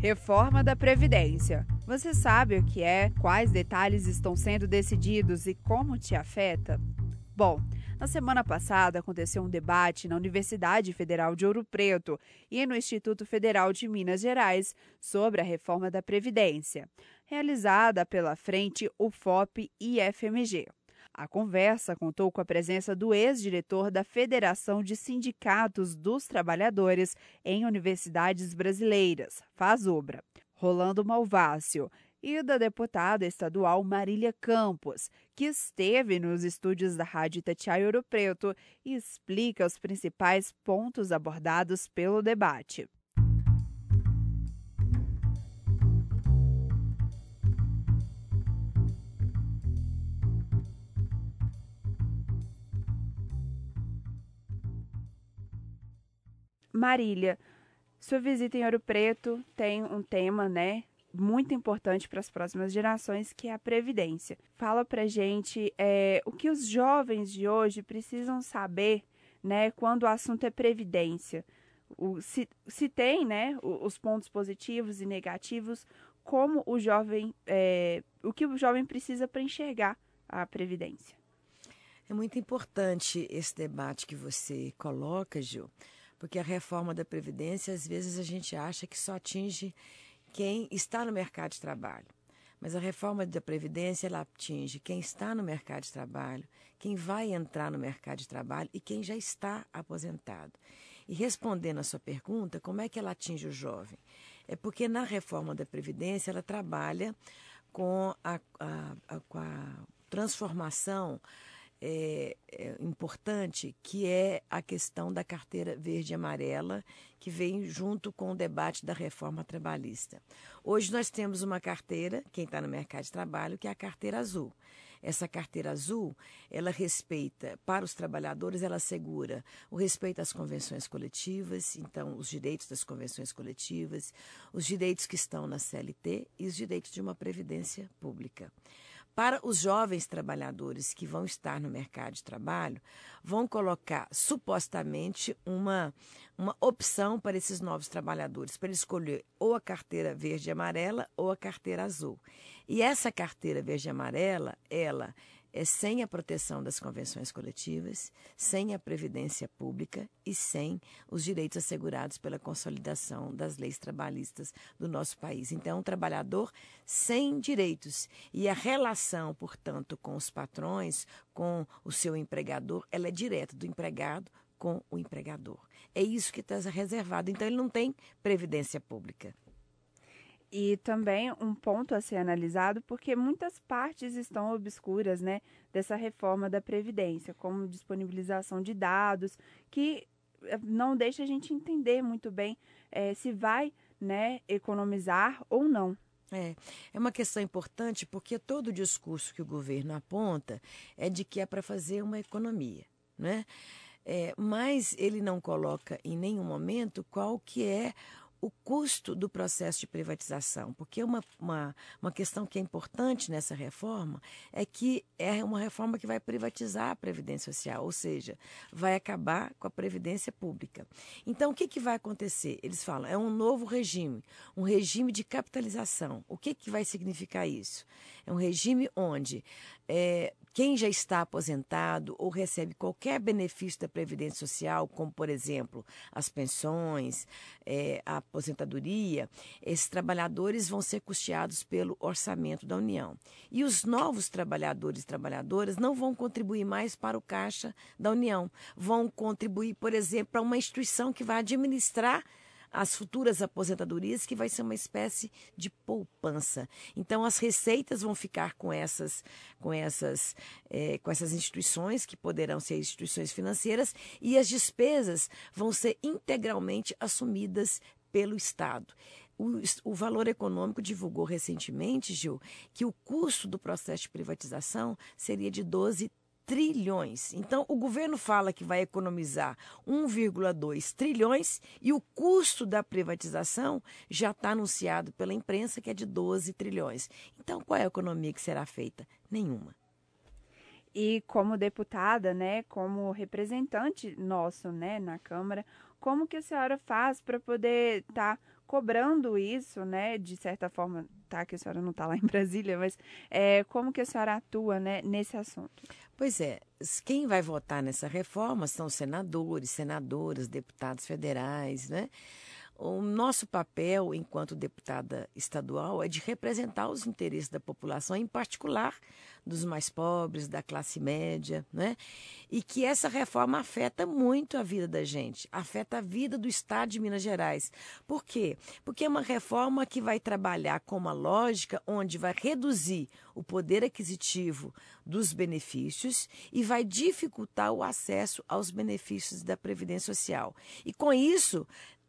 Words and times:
Reforma 0.00 0.62
da 0.62 0.76
Previdência. 0.76 1.66
Você 1.84 2.14
sabe 2.14 2.56
o 2.56 2.64
que 2.64 2.84
é, 2.84 3.10
quais 3.20 3.50
detalhes 3.50 4.06
estão 4.06 4.36
sendo 4.36 4.68
decididos 4.68 5.44
e 5.48 5.56
como 5.56 5.98
te 5.98 6.14
afeta? 6.14 6.80
Bom, 7.34 7.60
na 7.98 8.06
semana 8.06 8.44
passada 8.44 9.00
aconteceu 9.00 9.42
um 9.42 9.50
debate 9.50 10.06
na 10.06 10.14
Universidade 10.14 10.92
Federal 10.92 11.34
de 11.34 11.44
Ouro 11.44 11.64
Preto 11.64 12.16
e 12.48 12.64
no 12.64 12.76
Instituto 12.76 13.26
Federal 13.26 13.72
de 13.72 13.88
Minas 13.88 14.20
Gerais 14.20 14.72
sobre 15.00 15.40
a 15.40 15.44
reforma 15.44 15.90
da 15.90 16.00
Previdência, 16.00 16.88
realizada 17.26 18.06
pela 18.06 18.36
frente 18.36 18.88
UFOP 19.00 19.68
e 19.80 19.98
FMG. 20.12 20.68
A 21.18 21.26
conversa 21.26 21.96
contou 21.96 22.30
com 22.30 22.40
a 22.40 22.44
presença 22.44 22.94
do 22.94 23.12
ex-diretor 23.12 23.90
da 23.90 24.04
Federação 24.04 24.84
de 24.84 24.94
Sindicatos 24.94 25.96
dos 25.96 26.28
Trabalhadores 26.28 27.16
em 27.44 27.66
Universidades 27.66 28.54
Brasileiras, 28.54 29.42
FASOBRA, 29.56 30.22
Rolando 30.54 31.04
Malvácio, 31.04 31.90
e 32.22 32.40
da 32.40 32.56
deputada 32.56 33.26
estadual 33.26 33.82
Marília 33.82 34.32
Campos, 34.32 35.10
que 35.34 35.46
esteve 35.46 36.20
nos 36.20 36.44
estúdios 36.44 36.94
da 36.94 37.02
Rádio 37.02 37.40
Itatiaia 37.40 37.86
Ouro 37.86 38.04
Preto 38.04 38.54
e 38.84 38.94
explica 38.94 39.66
os 39.66 39.76
principais 39.76 40.52
pontos 40.62 41.10
abordados 41.10 41.88
pelo 41.88 42.22
debate. 42.22 42.88
Marília, 56.78 57.38
sua 57.98 58.20
visita 58.20 58.56
em 58.56 58.64
Ouro 58.64 58.78
Preto 58.78 59.44
tem 59.56 59.82
um 59.82 60.02
tema, 60.02 60.48
né, 60.48 60.84
muito 61.12 61.52
importante 61.52 62.08
para 62.08 62.20
as 62.20 62.30
próximas 62.30 62.72
gerações, 62.72 63.32
que 63.32 63.48
é 63.48 63.52
a 63.52 63.58
previdência. 63.58 64.38
Fala 64.54 64.84
para 64.84 65.06
gente 65.06 65.72
é, 65.76 66.22
o 66.24 66.30
que 66.30 66.48
os 66.48 66.66
jovens 66.66 67.32
de 67.32 67.48
hoje 67.48 67.82
precisam 67.82 68.40
saber, 68.40 69.02
né, 69.42 69.72
quando 69.72 70.04
o 70.04 70.06
assunto 70.06 70.44
é 70.44 70.50
previdência. 70.50 71.44
O, 71.96 72.20
se, 72.20 72.48
se 72.68 72.88
tem, 72.88 73.24
né, 73.24 73.58
os 73.62 73.98
pontos 73.98 74.28
positivos 74.28 75.00
e 75.00 75.06
negativos, 75.06 75.84
como 76.22 76.62
o 76.64 76.78
jovem, 76.78 77.34
é, 77.46 78.04
o 78.22 78.32
que 78.32 78.46
o 78.46 78.56
jovem 78.56 78.84
precisa 78.84 79.26
para 79.26 79.42
enxergar 79.42 79.98
a 80.28 80.46
previdência. 80.46 81.16
É 82.08 82.14
muito 82.14 82.38
importante 82.38 83.26
esse 83.30 83.54
debate 83.54 84.06
que 84.06 84.14
você 84.14 84.72
coloca, 84.78 85.42
Gil 85.42 85.68
porque 86.18 86.38
a 86.38 86.42
reforma 86.42 86.94
da 86.94 87.04
Previdência, 87.04 87.72
às 87.72 87.86
vezes, 87.86 88.18
a 88.18 88.22
gente 88.22 88.56
acha 88.56 88.86
que 88.86 88.98
só 88.98 89.16
atinge 89.16 89.74
quem 90.32 90.68
está 90.70 91.04
no 91.04 91.12
mercado 91.12 91.52
de 91.52 91.60
trabalho. 91.60 92.06
Mas 92.60 92.74
a 92.74 92.80
reforma 92.80 93.24
da 93.24 93.40
Previdência 93.40 94.08
ela 94.08 94.20
atinge 94.22 94.80
quem 94.80 94.98
está 94.98 95.34
no 95.34 95.42
mercado 95.42 95.84
de 95.84 95.92
trabalho, 95.92 96.44
quem 96.78 96.96
vai 96.96 97.32
entrar 97.32 97.70
no 97.70 97.78
mercado 97.78 98.18
de 98.18 98.28
trabalho 98.28 98.68
e 98.72 98.80
quem 98.80 99.02
já 99.02 99.16
está 99.16 99.64
aposentado. 99.72 100.52
E 101.06 101.14
respondendo 101.14 101.78
a 101.78 101.84
sua 101.84 102.00
pergunta, 102.00 102.60
como 102.60 102.80
é 102.80 102.88
que 102.88 102.98
ela 102.98 103.12
atinge 103.12 103.46
o 103.46 103.52
jovem? 103.52 103.98
É 104.46 104.56
porque 104.56 104.88
na 104.88 105.04
reforma 105.04 105.54
da 105.54 105.64
Previdência 105.64 106.30
ela 106.30 106.42
trabalha 106.42 107.14
com 107.72 108.14
a, 108.24 108.40
a, 108.58 108.96
a, 109.06 109.20
com 109.20 109.38
a 109.38 109.86
transformação 110.10 111.20
é, 111.80 112.36
é, 112.50 112.76
importante, 112.80 113.74
que 113.82 114.06
é 114.06 114.42
a 114.50 114.60
questão 114.60 115.12
da 115.12 115.22
carteira 115.22 115.76
verde 115.76 116.12
e 116.12 116.14
amarela, 116.14 116.84
que 117.20 117.30
vem 117.30 117.64
junto 117.64 118.12
com 118.12 118.32
o 118.32 118.34
debate 118.34 118.84
da 118.84 118.92
reforma 118.92 119.44
trabalhista. 119.44 120.22
Hoje 120.64 120.92
nós 120.92 121.10
temos 121.10 121.42
uma 121.42 121.60
carteira, 121.60 122.22
quem 122.32 122.44
está 122.44 122.60
no 122.60 122.68
mercado 122.68 123.04
de 123.04 123.12
trabalho, 123.12 123.58
que 123.58 123.68
é 123.68 123.70
a 123.70 123.74
carteira 123.74 124.18
azul. 124.18 124.52
Essa 125.00 125.28
carteira 125.28 125.70
azul, 125.70 126.16
ela 126.50 126.70
respeita, 126.70 127.58
para 127.64 127.84
os 127.84 127.94
trabalhadores, 127.94 128.62
ela 128.62 128.76
assegura 128.76 129.44
o 129.70 129.76
respeito 129.76 130.20
às 130.20 130.32
convenções 130.32 130.88
coletivas, 130.88 131.76
então, 131.76 132.16
os 132.16 132.28
direitos 132.28 132.66
das 132.66 132.82
convenções 132.82 133.32
coletivas, 133.32 134.12
os 134.52 134.66
direitos 134.66 135.06
que 135.06 135.14
estão 135.14 135.46
na 135.46 135.58
CLT 135.58 136.26
e 136.38 136.46
os 136.46 136.56
direitos 136.56 136.90
de 136.90 137.00
uma 137.00 137.14
previdência 137.14 137.88
pública. 138.00 138.50
Para 139.18 139.40
os 139.42 139.58
jovens 139.58 140.06
trabalhadores 140.06 140.94
que 140.94 141.04
vão 141.04 141.24
estar 141.24 141.60
no 141.60 141.68
mercado 141.68 142.14
de 142.14 142.22
trabalho, 142.22 142.80
vão 143.20 143.48
colocar 143.48 144.06
supostamente 144.12 145.36
uma, 145.44 145.92
uma 146.38 146.54
opção 146.60 147.18
para 147.18 147.36
esses 147.36 147.60
novos 147.60 147.88
trabalhadores, 147.88 148.56
para 148.56 148.70
escolher 148.70 149.24
ou 149.36 149.56
a 149.56 149.60
carteira 149.60 150.14
verde 150.14 150.48
e 150.48 150.52
amarela 150.52 151.08
ou 151.16 151.32
a 151.32 151.36
carteira 151.36 151.82
azul. 151.82 152.16
E 152.68 152.80
essa 152.80 153.10
carteira 153.10 153.60
verde 153.60 153.88
e 153.88 153.90
amarela, 153.90 154.56
ela 154.70 155.12
é 155.52 155.64
sem 155.64 156.02
a 156.02 156.08
proteção 156.08 156.62
das 156.62 156.78
convenções 156.78 157.32
coletivas, 157.32 158.12
sem 158.36 158.74
a 158.74 158.78
previdência 158.78 159.48
pública 159.58 160.08
e 160.24 160.34
sem 160.34 160.80
os 161.10 161.24
direitos 161.24 161.58
assegurados 161.58 162.18
pela 162.18 162.38
consolidação 162.38 163.34
das 163.34 163.58
leis 163.58 163.78
trabalhistas 163.78 164.52
do 164.78 164.88
nosso 164.88 165.18
país. 165.18 165.52
Então, 165.52 165.78
um 165.78 165.82
trabalhador 165.82 166.52
sem 166.84 167.40
direitos 167.40 168.08
e 168.32 168.48
a 168.48 168.54
relação, 168.54 169.34
portanto, 169.34 169.96
com 169.96 170.16
os 170.16 170.30
patrões, 170.30 171.06
com 171.32 171.66
o 171.84 171.92
seu 171.92 172.16
empregador, 172.16 172.86
ela 172.90 173.08
é 173.08 173.10
direta 173.10 173.56
do 173.56 173.66
empregado 173.66 174.30
com 174.58 174.82
o 174.90 174.98
empregador. 174.98 175.58
É 175.94 176.02
isso 176.02 176.32
que 176.32 176.40
está 176.40 176.58
reservado. 176.58 177.30
Então, 177.30 177.46
ele 177.46 177.56
não 177.56 177.68
tem 177.68 177.94
previdência 178.22 178.80
pública. 178.80 179.34
E 180.50 180.78
também 180.78 181.30
um 181.40 181.54
ponto 181.54 181.94
a 181.94 182.00
ser 182.00 182.16
analisado, 182.16 182.80
porque 182.82 183.14
muitas 183.14 183.58
partes 183.60 184.14
estão 184.14 184.54
obscuras 184.54 185.20
né, 185.20 185.42
dessa 185.72 185.94
reforma 185.94 186.48
da 186.48 186.60
Previdência, 186.60 187.34
como 187.34 187.68
disponibilização 187.68 188.62
de 188.62 188.72
dados, 188.72 189.38
que 189.70 190.06
eh, 190.44 190.58
não 190.62 190.96
deixa 190.96 191.22
a 191.22 191.26
gente 191.26 191.52
entender 191.52 192.00
muito 192.02 192.30
bem 192.30 192.56
é, 192.90 193.12
se 193.12 193.30
vai 193.30 193.72
né, 194.00 194.40
economizar 194.48 195.44
ou 195.50 195.64
não. 195.64 195.96
É, 196.30 196.54
é 196.92 196.98
uma 196.98 197.12
questão 197.12 197.42
importante 197.42 198.04
porque 198.04 198.38
todo 198.38 198.68
o 198.68 198.72
discurso 198.72 199.34
que 199.34 199.42
o 199.42 199.46
governo 199.46 199.94
aponta 199.94 200.60
é 200.96 201.08
de 201.08 201.24
que 201.24 201.40
é 201.40 201.46
para 201.46 201.62
fazer 201.62 202.02
uma 202.02 202.18
economia, 202.18 202.84
né? 203.16 203.44
É, 204.04 204.32
mas 204.38 204.94
ele 204.98 205.20
não 205.20 205.38
coloca 205.38 206.00
em 206.02 206.16
nenhum 206.16 206.44
momento 206.44 207.04
qual 207.10 207.38
que 207.38 207.64
é 207.64 207.92
o 208.40 208.50
custo 208.50 209.14
do 209.14 209.28
processo 209.28 209.80
de 209.80 209.86
privatização, 209.86 210.72
porque 210.72 211.02
uma, 211.02 211.22
uma, 211.38 211.74
uma 212.00 212.12
questão 212.12 212.46
que 212.46 212.58
é 212.58 212.62
importante 212.62 213.30
nessa 213.30 213.54
reforma 213.54 214.20
é 214.52 214.64
que 214.64 215.04
é 215.18 215.42
uma 215.42 215.58
reforma 215.58 215.98
que 215.98 216.06
vai 216.06 216.20
privatizar 216.20 216.90
a 216.90 216.96
Previdência 216.96 217.52
Social, 217.52 217.84
ou 217.84 217.92
seja, 217.92 218.38
vai 218.72 218.94
acabar 218.94 219.52
com 219.58 219.66
a 219.66 219.70
Previdência 219.70 220.32
Pública. 220.32 220.86
Então, 221.26 221.50
o 221.50 221.54
que, 221.54 221.66
que 221.66 221.80
vai 221.80 221.96
acontecer? 221.96 222.58
Eles 222.62 222.84
falam, 222.84 223.08
é 223.08 223.16
um 223.16 223.30
novo 223.30 223.64
regime, 223.64 224.22
um 224.56 224.62
regime 224.62 225.12
de 225.12 225.24
capitalização. 225.24 226.24
O 226.28 226.36
que, 226.36 226.54
que 226.54 226.70
vai 226.70 226.84
significar 226.84 227.48
isso? 227.48 227.84
É 228.26 228.32
um 228.32 228.36
regime 228.36 228.88
onde 228.94 229.44
é, 229.88 230.34
quem 230.58 230.76
já 230.76 230.88
está 230.88 231.20
aposentado 231.20 232.16
ou 232.18 232.30
recebe 232.30 232.74
qualquer 232.74 233.20
benefício 233.20 233.78
da 233.78 233.88
Previdência 233.88 234.40
Social, 234.40 234.88
como, 234.88 235.12
por 235.12 235.28
exemplo, 235.28 235.86
as 236.10 236.28
pensões, 236.28 237.28
é, 237.64 238.02
a 238.04 238.16
aposentadoria, 238.16 239.30
esses 239.62 239.88
trabalhadores 239.88 240.68
vão 240.68 240.82
ser 240.82 241.00
custeados 241.02 241.62
pelo 241.62 241.96
orçamento 242.00 242.66
da 242.66 242.74
União. 242.74 243.16
E 243.52 243.62
os 243.62 243.84
novos 243.84 244.28
trabalhadores 244.28 245.04
e 245.04 245.06
trabalhadoras 245.06 245.76
não 245.76 245.94
vão 245.94 246.12
contribuir 246.12 246.64
mais 246.64 246.96
para 246.96 247.16
o 247.16 247.22
caixa 247.22 247.72
da 247.96 248.10
União, 248.10 248.50
vão 248.76 249.08
contribuir, 249.08 249.74
por 249.74 249.94
exemplo, 249.94 250.32
para 250.32 250.42
uma 250.42 250.56
instituição 250.56 251.12
que 251.12 251.22
vai 251.22 251.38
administrar 251.38 252.24
as 252.70 252.94
futuras 252.94 253.42
aposentadorias, 253.42 254.26
que 254.26 254.36
vai 254.36 254.48
ser 254.48 254.62
uma 254.62 254.74
espécie 254.74 255.30
de 255.56 255.70
poupança. 255.70 256.68
Então, 256.96 257.24
as 257.24 257.38
receitas 257.38 258.02
vão 258.02 258.14
ficar 258.14 258.54
com 258.54 258.72
essas, 258.72 259.24
com 259.60 259.72
essas, 259.72 260.34
é, 260.68 260.98
com 260.98 261.10
essas 261.10 261.32
instituições, 261.32 262.06
que 262.06 262.16
poderão 262.16 262.60
ser 262.60 262.78
instituições 262.78 263.32
financeiras, 263.32 263.94
e 264.20 264.38
as 264.38 264.48
despesas 264.48 265.28
vão 265.54 265.72
ser 265.72 265.98
integralmente 266.02 266.94
assumidas 267.00 267.80
pelo 268.12 268.36
Estado. 268.36 268.94
O, 269.38 269.60
o, 269.84 269.94
Valor 269.94 270.26
Econômico 270.26 270.82
divulgou 270.82 271.24
recentemente, 271.24 272.12
Gil, 272.12 272.40
que 272.74 272.84
o 272.84 272.92
custo 273.04 273.46
do 273.46 273.56
processo 273.56 274.02
de 274.02 274.08
privatização 274.08 274.98
seria 275.16 275.48
de 275.48 275.62
12 275.62 276.10
trilhões. 276.48 277.34
Então, 277.34 277.66
o 277.68 277.76
governo 277.76 278.16
fala 278.16 278.54
que 278.54 278.64
vai 278.64 278.80
economizar 278.80 279.54
1,2 279.86 280.94
trilhões 280.96 281.60
e 281.80 281.92
o 281.92 282.00
custo 282.14 282.64
da 282.64 282.82
privatização 282.82 283.82
já 284.08 284.30
está 284.30 284.52
anunciado 284.52 285.12
pela 285.12 285.34
imprensa 285.34 285.82
que 285.82 285.90
é 285.90 285.94
de 285.94 286.06
12 286.06 286.54
trilhões. 286.54 287.10
Então, 287.38 287.60
qual 287.60 287.78
é 287.78 287.82
a 287.82 287.88
economia 287.88 288.32
que 288.32 288.40
será 288.40 288.64
feita? 288.64 289.06
Nenhuma. 289.30 289.76
E 290.94 291.22
como 291.26 291.58
deputada, 291.58 292.32
né, 292.32 292.62
como 292.62 293.10
representante 293.10 294.16
nosso, 294.18 294.72
né, 294.72 294.98
na 294.98 295.18
Câmara, 295.18 295.66
como 296.00 296.26
que 296.26 296.38
a 296.38 296.42
senhora 296.42 296.78
faz 296.78 297.20
para 297.20 297.38
poder 297.38 298.06
estar 298.08 298.36
tá 298.36 298.42
cobrando 298.68 299.38
isso, 299.38 299.84
né? 299.84 300.18
De 300.18 300.36
certa 300.36 300.68
forma, 300.68 301.06
tá? 301.28 301.44
Que 301.44 301.54
a 301.54 301.58
senhora 301.58 301.80
não 301.80 301.90
está 301.90 302.06
lá 302.06 302.16
em 302.16 302.20
Brasília, 302.20 302.78
mas 302.78 302.96
é, 303.30 303.64
como 303.64 303.90
que 303.90 304.02
a 304.02 304.04
senhora 304.04 304.36
atua 304.36 304.78
né, 304.78 305.00
nesse 305.02 305.36
assunto? 305.36 305.82
Pois 306.18 306.40
é, 306.40 306.58
quem 307.04 307.28
vai 307.28 307.40
votar 307.40 307.80
nessa 307.80 308.08
reforma 308.08 308.66
são 308.66 308.88
senadores, 308.88 309.70
senadoras, 309.70 310.48
deputados 310.48 311.06
federais, 311.06 311.88
né? 311.88 312.10
O 312.76 313.00
nosso 313.00 313.46
papel, 313.46 314.12
enquanto 314.12 314.56
deputada 314.56 315.30
estadual, 315.36 316.02
é 316.02 316.08
de 316.08 316.18
representar 316.18 316.88
os 316.88 317.06
interesses 317.06 317.48
da 317.48 317.60
população, 317.60 318.16
em 318.16 318.26
particular 318.26 318.96
dos 319.48 319.64
mais 319.64 319.88
pobres, 319.88 320.46
da 320.46 320.62
classe 320.62 321.00
média, 321.00 321.66
né? 321.72 321.96
E 322.50 322.62
que 322.62 322.84
essa 322.84 323.08
reforma 323.08 323.58
afeta 323.58 324.06
muito 324.06 324.56
a 324.56 324.62
vida 324.62 324.86
da 324.86 325.04
gente, 325.04 325.48
afeta 325.50 325.98
a 325.98 326.00
vida 326.00 326.38
do 326.38 326.46
Estado 326.46 326.90
de 326.90 327.00
Minas 327.00 327.22
Gerais. 327.22 327.72
Por 328.06 328.24
quê? 328.24 328.56
Porque 328.84 329.04
é 329.04 329.08
uma 329.08 329.22
reforma 329.22 329.84
que 329.86 330.00
vai 330.00 330.20
trabalhar 330.20 330.80
com 330.80 330.96
uma 330.96 331.12
lógica 331.12 331.82
onde 331.86 332.18
vai 332.18 332.34
reduzir 332.36 333.08
o 333.34 333.42
poder 333.42 333.84
aquisitivo 333.84 334.74
dos 335.04 335.32
benefícios 335.32 336.28
e 336.52 336.62
vai 336.62 336.84
dificultar 336.84 337.72
o 337.72 337.82
acesso 337.82 338.42
aos 338.48 338.70
benefícios 338.70 339.42
da 339.42 339.56
Previdência 339.56 340.14
Social. 340.14 340.54
E 340.84 340.92
com 340.92 341.12
isso, 341.12 341.66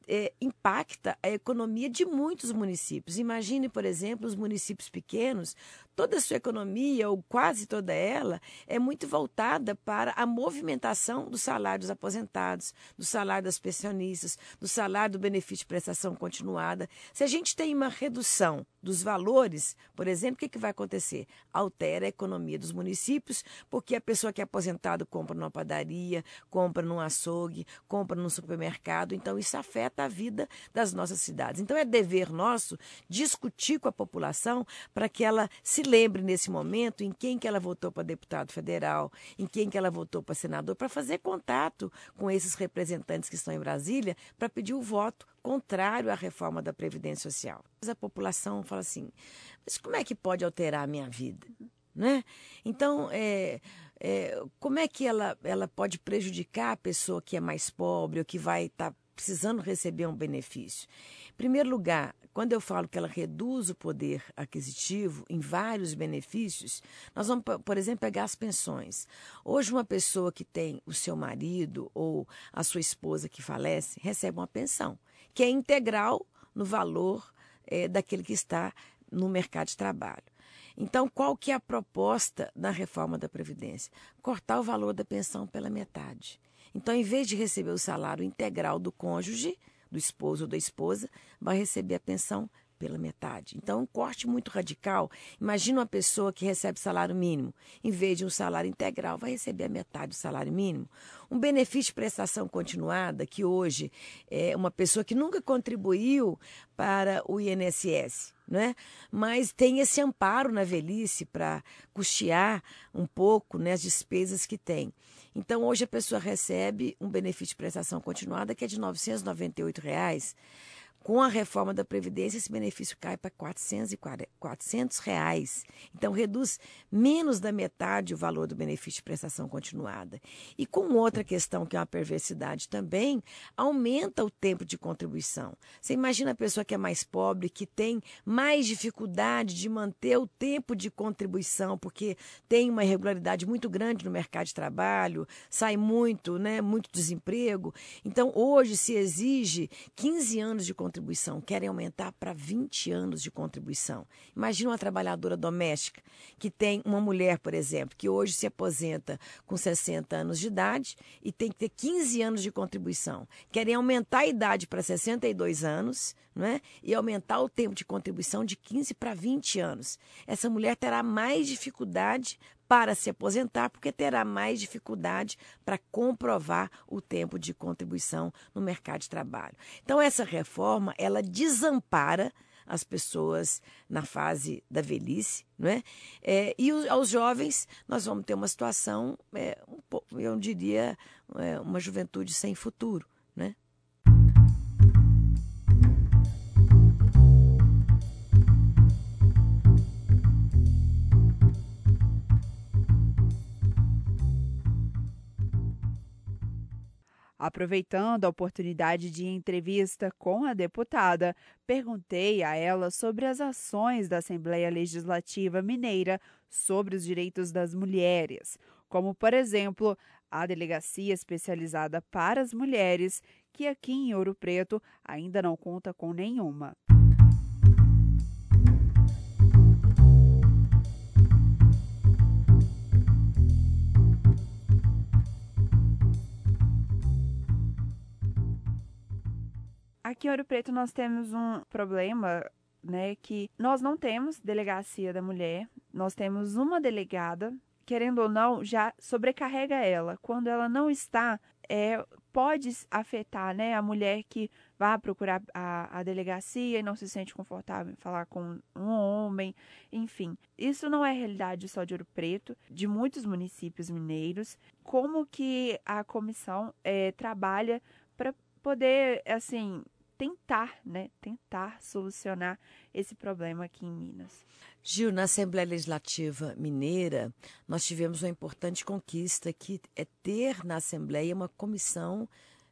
é, 0.10 0.34
impacta 0.42 1.16
a 1.22 1.30
economia 1.30 1.88
de 1.88 2.04
muitos 2.04 2.52
municípios. 2.52 3.20
Imagine, 3.20 3.70
por 3.70 3.86
exemplo, 3.86 4.26
os 4.26 4.34
municípios 4.34 4.90
pequenos, 4.90 5.56
toda 6.00 6.16
a 6.16 6.22
sua 6.22 6.38
economia, 6.38 7.10
ou 7.10 7.22
quase 7.28 7.66
toda 7.66 7.92
ela, 7.92 8.40
é 8.66 8.80
muito 8.80 9.06
voltada 9.06 9.76
para 9.76 10.14
a 10.16 10.26
movimentação 10.26 11.30
do 11.30 11.38
salário 11.38 11.82
dos 11.82 11.90
aposentados, 11.90 12.74
do 12.98 13.04
salário 13.04 13.44
das 13.44 13.60
pensionistas, 13.60 14.38
do 14.62 14.66
salário 14.66 15.12
do 15.12 15.20
benefício 15.20 15.64
de 15.64 15.66
prestação 15.66 16.16
continuada. 16.16 16.88
Se 17.14 17.22
a 17.22 17.28
gente 17.28 17.54
tem 17.54 17.76
uma 17.76 17.90
redução 17.90 18.66
dos 18.82 19.04
valores, 19.04 19.76
por 19.94 20.08
exemplo, 20.08 20.36
o 20.36 20.38
que, 20.38 20.48
que 20.48 20.58
vai 20.58 20.72
acontecer? 20.72 21.28
Altera 21.52 22.06
a 22.06 22.08
economia 22.08 22.58
dos 22.58 22.72
municípios, 22.72 23.44
porque 23.70 23.94
a 23.94 24.00
pessoa 24.00 24.32
que 24.32 24.40
é 24.40 24.46
aposentado 24.46 25.06
compra 25.06 25.36
numa 25.36 25.52
padaria, 25.52 26.24
compra 26.50 26.82
num 26.82 27.02
açougue, 27.02 27.68
compra 27.90 28.16
num 28.16 28.30
supermercado, 28.30 29.14
então 29.14 29.38
isso 29.38 29.58
afeta 29.58 30.06
a 30.06 30.08
vida 30.08 30.48
das 30.74 30.94
nossas 30.94 31.20
cidades. 31.20 31.60
Então 31.60 31.76
é 31.76 31.84
dever 31.84 32.32
nosso 32.32 32.80
discutir 33.10 33.80
com 33.80 33.90
a 33.90 33.92
população 33.92 34.66
para 34.94 35.10
que 35.10 35.26
ela 35.26 35.50
se 35.62 35.84
lembre 35.90 36.22
nesse 36.22 36.52
momento 36.52 37.04
em 37.04 37.12
quem 37.12 37.38
que 37.38 37.48
ela 37.48 37.60
votou 37.60 37.92
para 37.92 38.04
deputado 38.04 38.52
federal, 38.52 39.12
em 39.38 39.48
quem 39.48 39.70
que 39.70 39.78
ela 39.78 39.90
votou 39.90 40.22
para 40.22 40.36
senador, 40.36 40.76
para 40.76 40.88
fazer 40.88 41.18
contato 41.20 41.92
com 42.18 42.30
esses 42.30 42.54
representantes 42.54 43.30
que 43.30 43.36
estão 43.36 43.54
em 43.54 43.60
Brasília 43.60 44.16
para 44.38 44.50
pedir 44.50 44.74
o 44.74 44.82
voto 44.82 45.28
contrário 45.42 46.12
à 46.12 46.16
reforma 46.16 46.62
da 46.62 46.72
Previdência 46.72 47.30
Social. 47.30 47.64
A 47.88 47.96
população 47.96 48.64
fala 48.64 48.82
assim, 48.82 49.10
mas 49.66 49.78
como 49.78 49.96
é 49.96 50.04
que 50.04 50.16
pode 50.16 50.46
alterar 50.46 50.84
a 50.84 50.88
minha 50.88 51.10
vida? 51.10 51.48
Né? 51.96 52.24
Então, 52.64 53.10
é, 53.12 53.60
é, 54.00 54.42
como 54.60 54.80
é 54.80 54.88
que 54.88 55.06
ela, 55.06 55.38
ela 55.44 55.68
pode 55.68 56.00
prejudicar 56.00 56.72
a 56.72 56.78
pessoa 56.78 57.22
que 57.22 57.36
é 57.36 57.40
mais 57.40 57.70
pobre 57.70 58.20
ou 58.20 58.26
que 58.26 58.38
vai 58.38 58.66
estar 58.66 58.92
tá 58.92 58.98
precisando 59.20 59.62
receber 59.62 60.08
um 60.08 60.16
benefício. 60.16 60.88
Em 61.30 61.34
primeiro 61.34 61.70
lugar, 61.70 62.16
quando 62.34 62.54
eu 62.54 62.62
falo 62.62 62.88
que 62.88 62.98
ela 62.98 63.08
reduz 63.08 63.70
o 63.70 63.76
poder 63.76 64.24
aquisitivo 64.34 65.26
em 65.30 65.42
vários 65.42 65.94
benefícios, 65.94 66.82
nós 67.14 67.28
vamos, 67.28 67.44
por 67.66 67.78
exemplo, 67.78 68.00
pegar 68.00 68.24
as 68.24 68.34
pensões. 68.34 69.06
Hoje, 69.44 69.74
uma 69.74 69.84
pessoa 69.84 70.32
que 70.32 70.46
tem 70.46 70.82
o 70.86 70.94
seu 70.94 71.18
marido 71.18 71.92
ou 71.94 72.26
a 72.54 72.64
sua 72.64 72.80
esposa 72.80 73.28
que 73.28 73.42
falece 73.42 74.00
recebe 74.02 74.38
uma 74.38 74.48
pensão, 74.48 74.98
que 75.34 75.44
é 75.44 75.50
integral 75.50 76.26
no 76.56 76.64
valor 76.64 77.34
é, 77.68 77.90
daquele 77.90 78.24
que 78.24 78.32
está 78.32 78.74
no 79.12 79.28
mercado 79.28 79.68
de 79.68 79.76
trabalho. 79.76 80.24
Então, 80.78 81.10
qual 81.10 81.36
que 81.36 81.52
é 81.52 81.56
a 81.56 81.60
proposta 81.60 82.50
da 82.56 82.72
reforma 82.72 83.18
da 83.18 83.28
Previdência? 83.28 83.92
Cortar 84.22 84.62
o 84.62 84.64
valor 84.64 84.94
da 84.94 85.04
pensão 85.04 85.46
pela 85.46 85.70
metade. 85.70 86.40
Então, 86.74 86.96
em 86.96 87.04
vez 87.04 87.28
de 87.28 87.36
receber 87.36 87.72
o 87.72 87.78
salário 87.78 88.24
integral 88.24 88.80
do 88.80 88.92
cônjuge, 88.92 89.58
do 89.92 89.98
esposo 89.98 90.44
ou 90.44 90.48
da 90.48 90.58
esposa, 90.58 91.10
vai 91.42 91.58
receber 91.58 91.96
a 91.96 92.00
pensão 92.00 92.50
pela 92.80 92.98
metade. 92.98 93.58
Então, 93.58 93.82
um 93.82 93.86
corte 93.86 94.26
muito 94.26 94.50
radical. 94.50 95.12
Imagina 95.40 95.82
uma 95.82 95.86
pessoa 95.86 96.32
que 96.32 96.46
recebe 96.46 96.80
salário 96.80 97.14
mínimo, 97.14 97.54
em 97.84 97.92
vez 97.92 98.18
de 98.18 98.26
um 98.26 98.30
salário 98.30 98.70
integral, 98.70 99.18
vai 99.18 99.32
receber 99.32 99.66
a 99.66 99.70
metade 99.70 100.10
do 100.12 100.16
salário 100.16 100.52
mínimo. 100.52 100.90
Um 101.30 101.38
benefício 101.38 101.92
de 101.92 101.94
prestação 101.94 102.48
continuada, 102.48 103.26
que 103.26 103.44
hoje 103.44 103.92
é 104.32 104.56
uma 104.56 104.72
pessoa 104.72 105.04
que 105.04 105.14
nunca 105.14 105.42
contribuiu 105.42 106.40
para 106.76 107.22
o 107.28 107.40
INSS, 107.40 108.34
né? 108.48 108.74
mas 109.12 109.52
tem 109.52 109.80
esse 109.80 110.00
amparo 110.00 110.52
na 110.52 110.64
velhice 110.64 111.26
para 111.26 111.62
custear 111.94 112.64
um 112.94 113.06
pouco 113.06 113.58
né, 113.58 113.74
as 113.74 113.82
despesas 113.82 114.46
que 114.46 114.58
tem. 114.58 114.94
Então, 115.36 115.64
hoje 115.64 115.84
a 115.84 115.88
pessoa 115.88 116.20
recebe 116.20 116.96
um 117.00 117.10
benefício 117.10 117.54
de 117.54 117.56
prestação 117.56 118.02
continuada 118.02 118.56
que 118.56 118.66
é 118.66 118.68
de 118.68 118.80
998 118.80 119.80
reais. 119.80 120.36
Com 121.04 121.22
a 121.22 121.28
reforma 121.28 121.74
da 121.74 121.86
Previdência, 121.86 122.38
esse 122.38 122.52
benefício 122.52 122.98
cai 123.00 123.16
para 123.16 123.32
400, 123.32 123.96
400 124.38 125.00
reais. 125.00 125.64
Então, 125.96 126.12
reduz 126.12 126.60
menos 126.92 127.40
da 127.40 127.52
metade 127.52 128.14
o 128.14 128.18
valor 128.18 128.46
do 128.46 128.56
benefício 128.56 128.98
de 128.98 129.04
prestação 129.04 129.48
continuada. 129.48 130.22
E 130.58 130.66
com 130.66 130.94
outra 130.94 131.24
questão, 131.24 131.66
que 131.66 131.76
é 131.76 131.80
uma 131.80 131.86
perversidade 131.86 132.68
também, 132.68 133.24
aumenta 133.56 134.24
o 134.24 134.30
tempo 134.30 134.66
de 134.66 134.78
contribuição. 134.78 135.54
Você 135.82 135.94
imagina 135.94 136.32
a 136.32 136.36
pessoa 136.36 136.66
que 136.66 136.76
é 136.76 136.78
mais 136.78 137.04
pobre, 137.04 137.50
que 137.50 137.66
tem 137.66 138.02
mais 138.26 138.68
dificuldade 138.68 139.56
de 139.56 139.70
manter 139.70 140.18
o 140.18 140.28
tempo 140.28 140.76
de 140.76 140.92
contribuição, 140.92 141.78
porque 141.78 142.18
tem 142.48 142.70
uma 142.70 142.84
irregularidade 142.84 143.48
muito 143.48 143.70
grande 143.70 144.06
no 144.06 144.12
mercado 144.12 144.48
de 144.48 144.54
trabalho, 144.54 145.26
sai 145.50 145.78
muito, 145.78 146.38
né, 146.38 146.62
muito 146.62 146.90
desemprego. 146.92 147.74
Então, 148.04 148.32
hoje 148.36 148.76
se 148.76 148.94
exige 148.94 149.70
15 149.96 150.40
anos 150.40 150.66
de 150.66 150.74
contribuição 150.74 150.89
contribuição, 150.90 151.40
querem 151.40 151.70
aumentar 151.70 152.12
para 152.14 152.34
20 152.34 152.92
anos 152.92 153.22
de 153.22 153.30
contribuição. 153.30 154.08
Imagina 154.36 154.72
uma 154.72 154.78
trabalhadora 154.78 155.38
doméstica 155.38 156.02
que 156.40 156.50
tem 156.50 156.82
uma 156.84 157.00
mulher, 157.00 157.38
por 157.38 157.54
exemplo, 157.54 157.96
que 157.96 158.10
hoje 158.10 158.34
se 158.34 158.48
aposenta 158.48 159.20
com 159.46 159.56
60 159.56 160.16
anos 160.16 160.40
de 160.40 160.48
idade 160.48 160.98
e 161.22 161.32
tem 161.32 161.50
que 161.50 161.56
ter 161.56 161.70
15 161.70 162.22
anos 162.24 162.42
de 162.42 162.52
contribuição. 162.52 163.28
Querem 163.52 163.76
aumentar 163.76 164.20
a 164.20 164.28
idade 164.28 164.66
para 164.66 164.82
62 164.82 165.64
anos 165.64 166.16
né? 166.36 166.60
e 166.82 166.96
aumentar 166.96 167.40
o 167.40 167.48
tempo 167.48 167.76
de 167.76 167.86
contribuição 167.86 168.44
de 168.44 168.56
15 168.56 168.96
para 168.96 169.14
20 169.14 169.60
anos. 169.60 170.00
Essa 170.26 170.50
mulher 170.50 170.76
terá 170.76 171.04
mais 171.04 171.48
dificuldade 171.48 172.40
para 172.70 172.94
se 172.94 173.10
aposentar, 173.10 173.68
porque 173.72 173.92
terá 173.92 174.24
mais 174.24 174.60
dificuldade 174.60 175.40
para 175.66 175.80
comprovar 175.92 176.70
o 176.88 177.02
tempo 177.02 177.40
de 177.40 177.52
contribuição 177.52 178.32
no 178.54 178.62
mercado 178.62 179.02
de 179.02 179.10
trabalho. 179.10 179.56
Então, 179.84 180.00
essa 180.00 180.24
reforma, 180.24 180.94
ela 180.96 181.24
desampara 181.24 182.32
as 182.68 182.84
pessoas 182.84 183.60
na 183.90 184.04
fase 184.04 184.64
da 184.70 184.82
velhice, 184.82 185.44
não 185.58 185.70
é? 185.72 185.84
é 186.22 186.56
e 186.60 186.72
os, 186.72 186.88
aos 186.88 187.10
jovens, 187.10 187.68
nós 187.88 188.06
vamos 188.06 188.24
ter 188.24 188.36
uma 188.36 188.48
situação, 188.48 189.18
é, 189.34 189.58
um, 189.68 190.20
eu 190.20 190.38
diria, 190.38 190.96
é, 191.38 191.60
uma 191.60 191.80
juventude 191.80 192.32
sem 192.32 192.54
futuro, 192.54 193.08
Aproveitando 207.40 208.26
a 208.26 208.30
oportunidade 208.30 209.10
de 209.10 209.26
entrevista 209.26 210.12
com 210.20 210.44
a 210.44 210.54
deputada, 210.54 211.34
perguntei 211.66 212.44
a 212.44 212.54
ela 212.54 212.92
sobre 212.92 213.26
as 213.26 213.40
ações 213.40 214.10
da 214.10 214.18
Assembleia 214.18 214.70
Legislativa 214.70 215.62
Mineira 215.62 216.20
sobre 216.50 216.98
os 216.98 217.06
direitos 217.06 217.50
das 217.50 217.74
mulheres, 217.74 218.60
como, 218.90 219.16
por 219.16 219.34
exemplo, 219.34 219.98
a 220.30 220.46
Delegacia 220.46 221.14
Especializada 221.14 222.02
para 222.12 222.42
as 222.42 222.54
Mulheres, 222.54 223.24
que 223.54 223.68
aqui 223.68 223.94
em 223.94 224.14
Ouro 224.14 224.36
Preto 224.36 224.84
ainda 225.02 225.42
não 225.42 225.56
conta 225.56 225.94
com 225.94 226.12
nenhuma. 226.12 226.76
Aqui 240.20 240.28
em 240.28 240.32
Ouro 240.32 240.44
Preto 240.44 240.70
nós 240.74 240.92
temos 240.92 241.32
um 241.32 241.62
problema, 241.70 242.46
né, 242.84 243.16
que 243.16 243.50
nós 243.58 243.82
não 243.82 243.96
temos 243.96 244.38
delegacia 244.38 245.14
da 245.14 245.22
mulher, 245.22 245.66
nós 245.94 246.14
temos 246.14 246.58
uma 246.58 246.82
delegada, 246.82 247.56
querendo 247.86 248.24
ou 248.24 248.28
não, 248.28 248.62
já 248.62 248.94
sobrecarrega 249.00 249.76
ela. 249.76 250.18
Quando 250.22 250.48
ela 250.48 250.68
não 250.68 250.90
está, 250.90 251.40
é 251.70 252.06
pode 252.34 252.70
afetar 252.92 253.56
né, 253.56 253.74
a 253.74 253.82
mulher 253.82 254.24
que 254.28 254.52
vai 254.78 255.00
procurar 255.00 255.42
a, 255.54 256.00
a 256.00 256.04
delegacia 256.04 256.80
e 256.80 256.84
não 256.84 256.98
se 256.98 257.08
sente 257.08 257.34
confortável 257.34 257.94
em 257.94 257.96
falar 257.96 258.26
com 258.26 258.60
um 258.76 258.90
homem, 258.90 259.56
enfim. 259.90 260.38
Isso 260.58 260.90
não 260.90 261.06
é 261.06 261.14
realidade 261.14 261.70
só 261.70 261.86
de 261.86 261.94
Ouro 261.94 262.06
Preto, 262.14 262.58
de 262.70 262.88
muitos 262.88 263.26
municípios 263.26 263.90
mineiros. 263.90 264.58
Como 264.84 265.26
que 265.26 265.80
a 265.86 266.04
comissão 266.04 266.74
é, 266.84 267.14
trabalha 267.14 267.82
para 268.18 268.36
poder, 268.62 269.22
assim, 269.26 269.82
tentar, 270.20 270.78
né, 270.86 271.10
tentar 271.22 271.82
solucionar 271.82 272.60
esse 272.94 273.16
problema 273.16 273.64
aqui 273.64 273.86
em 273.86 273.92
Minas. 273.92 274.46
Gil, 274.84 275.14
na 275.14 275.24
Assembleia 275.24 275.66
Legislativa 275.66 276.54
Mineira, 276.58 277.34
nós 277.66 277.86
tivemos 277.86 278.22
uma 278.22 278.28
importante 278.28 278.84
conquista 278.84 279.54
que 279.54 279.80
é 279.96 280.06
ter 280.22 280.66
na 280.66 280.76
Assembleia 280.76 281.34
uma 281.34 281.48
comissão 281.48 282.28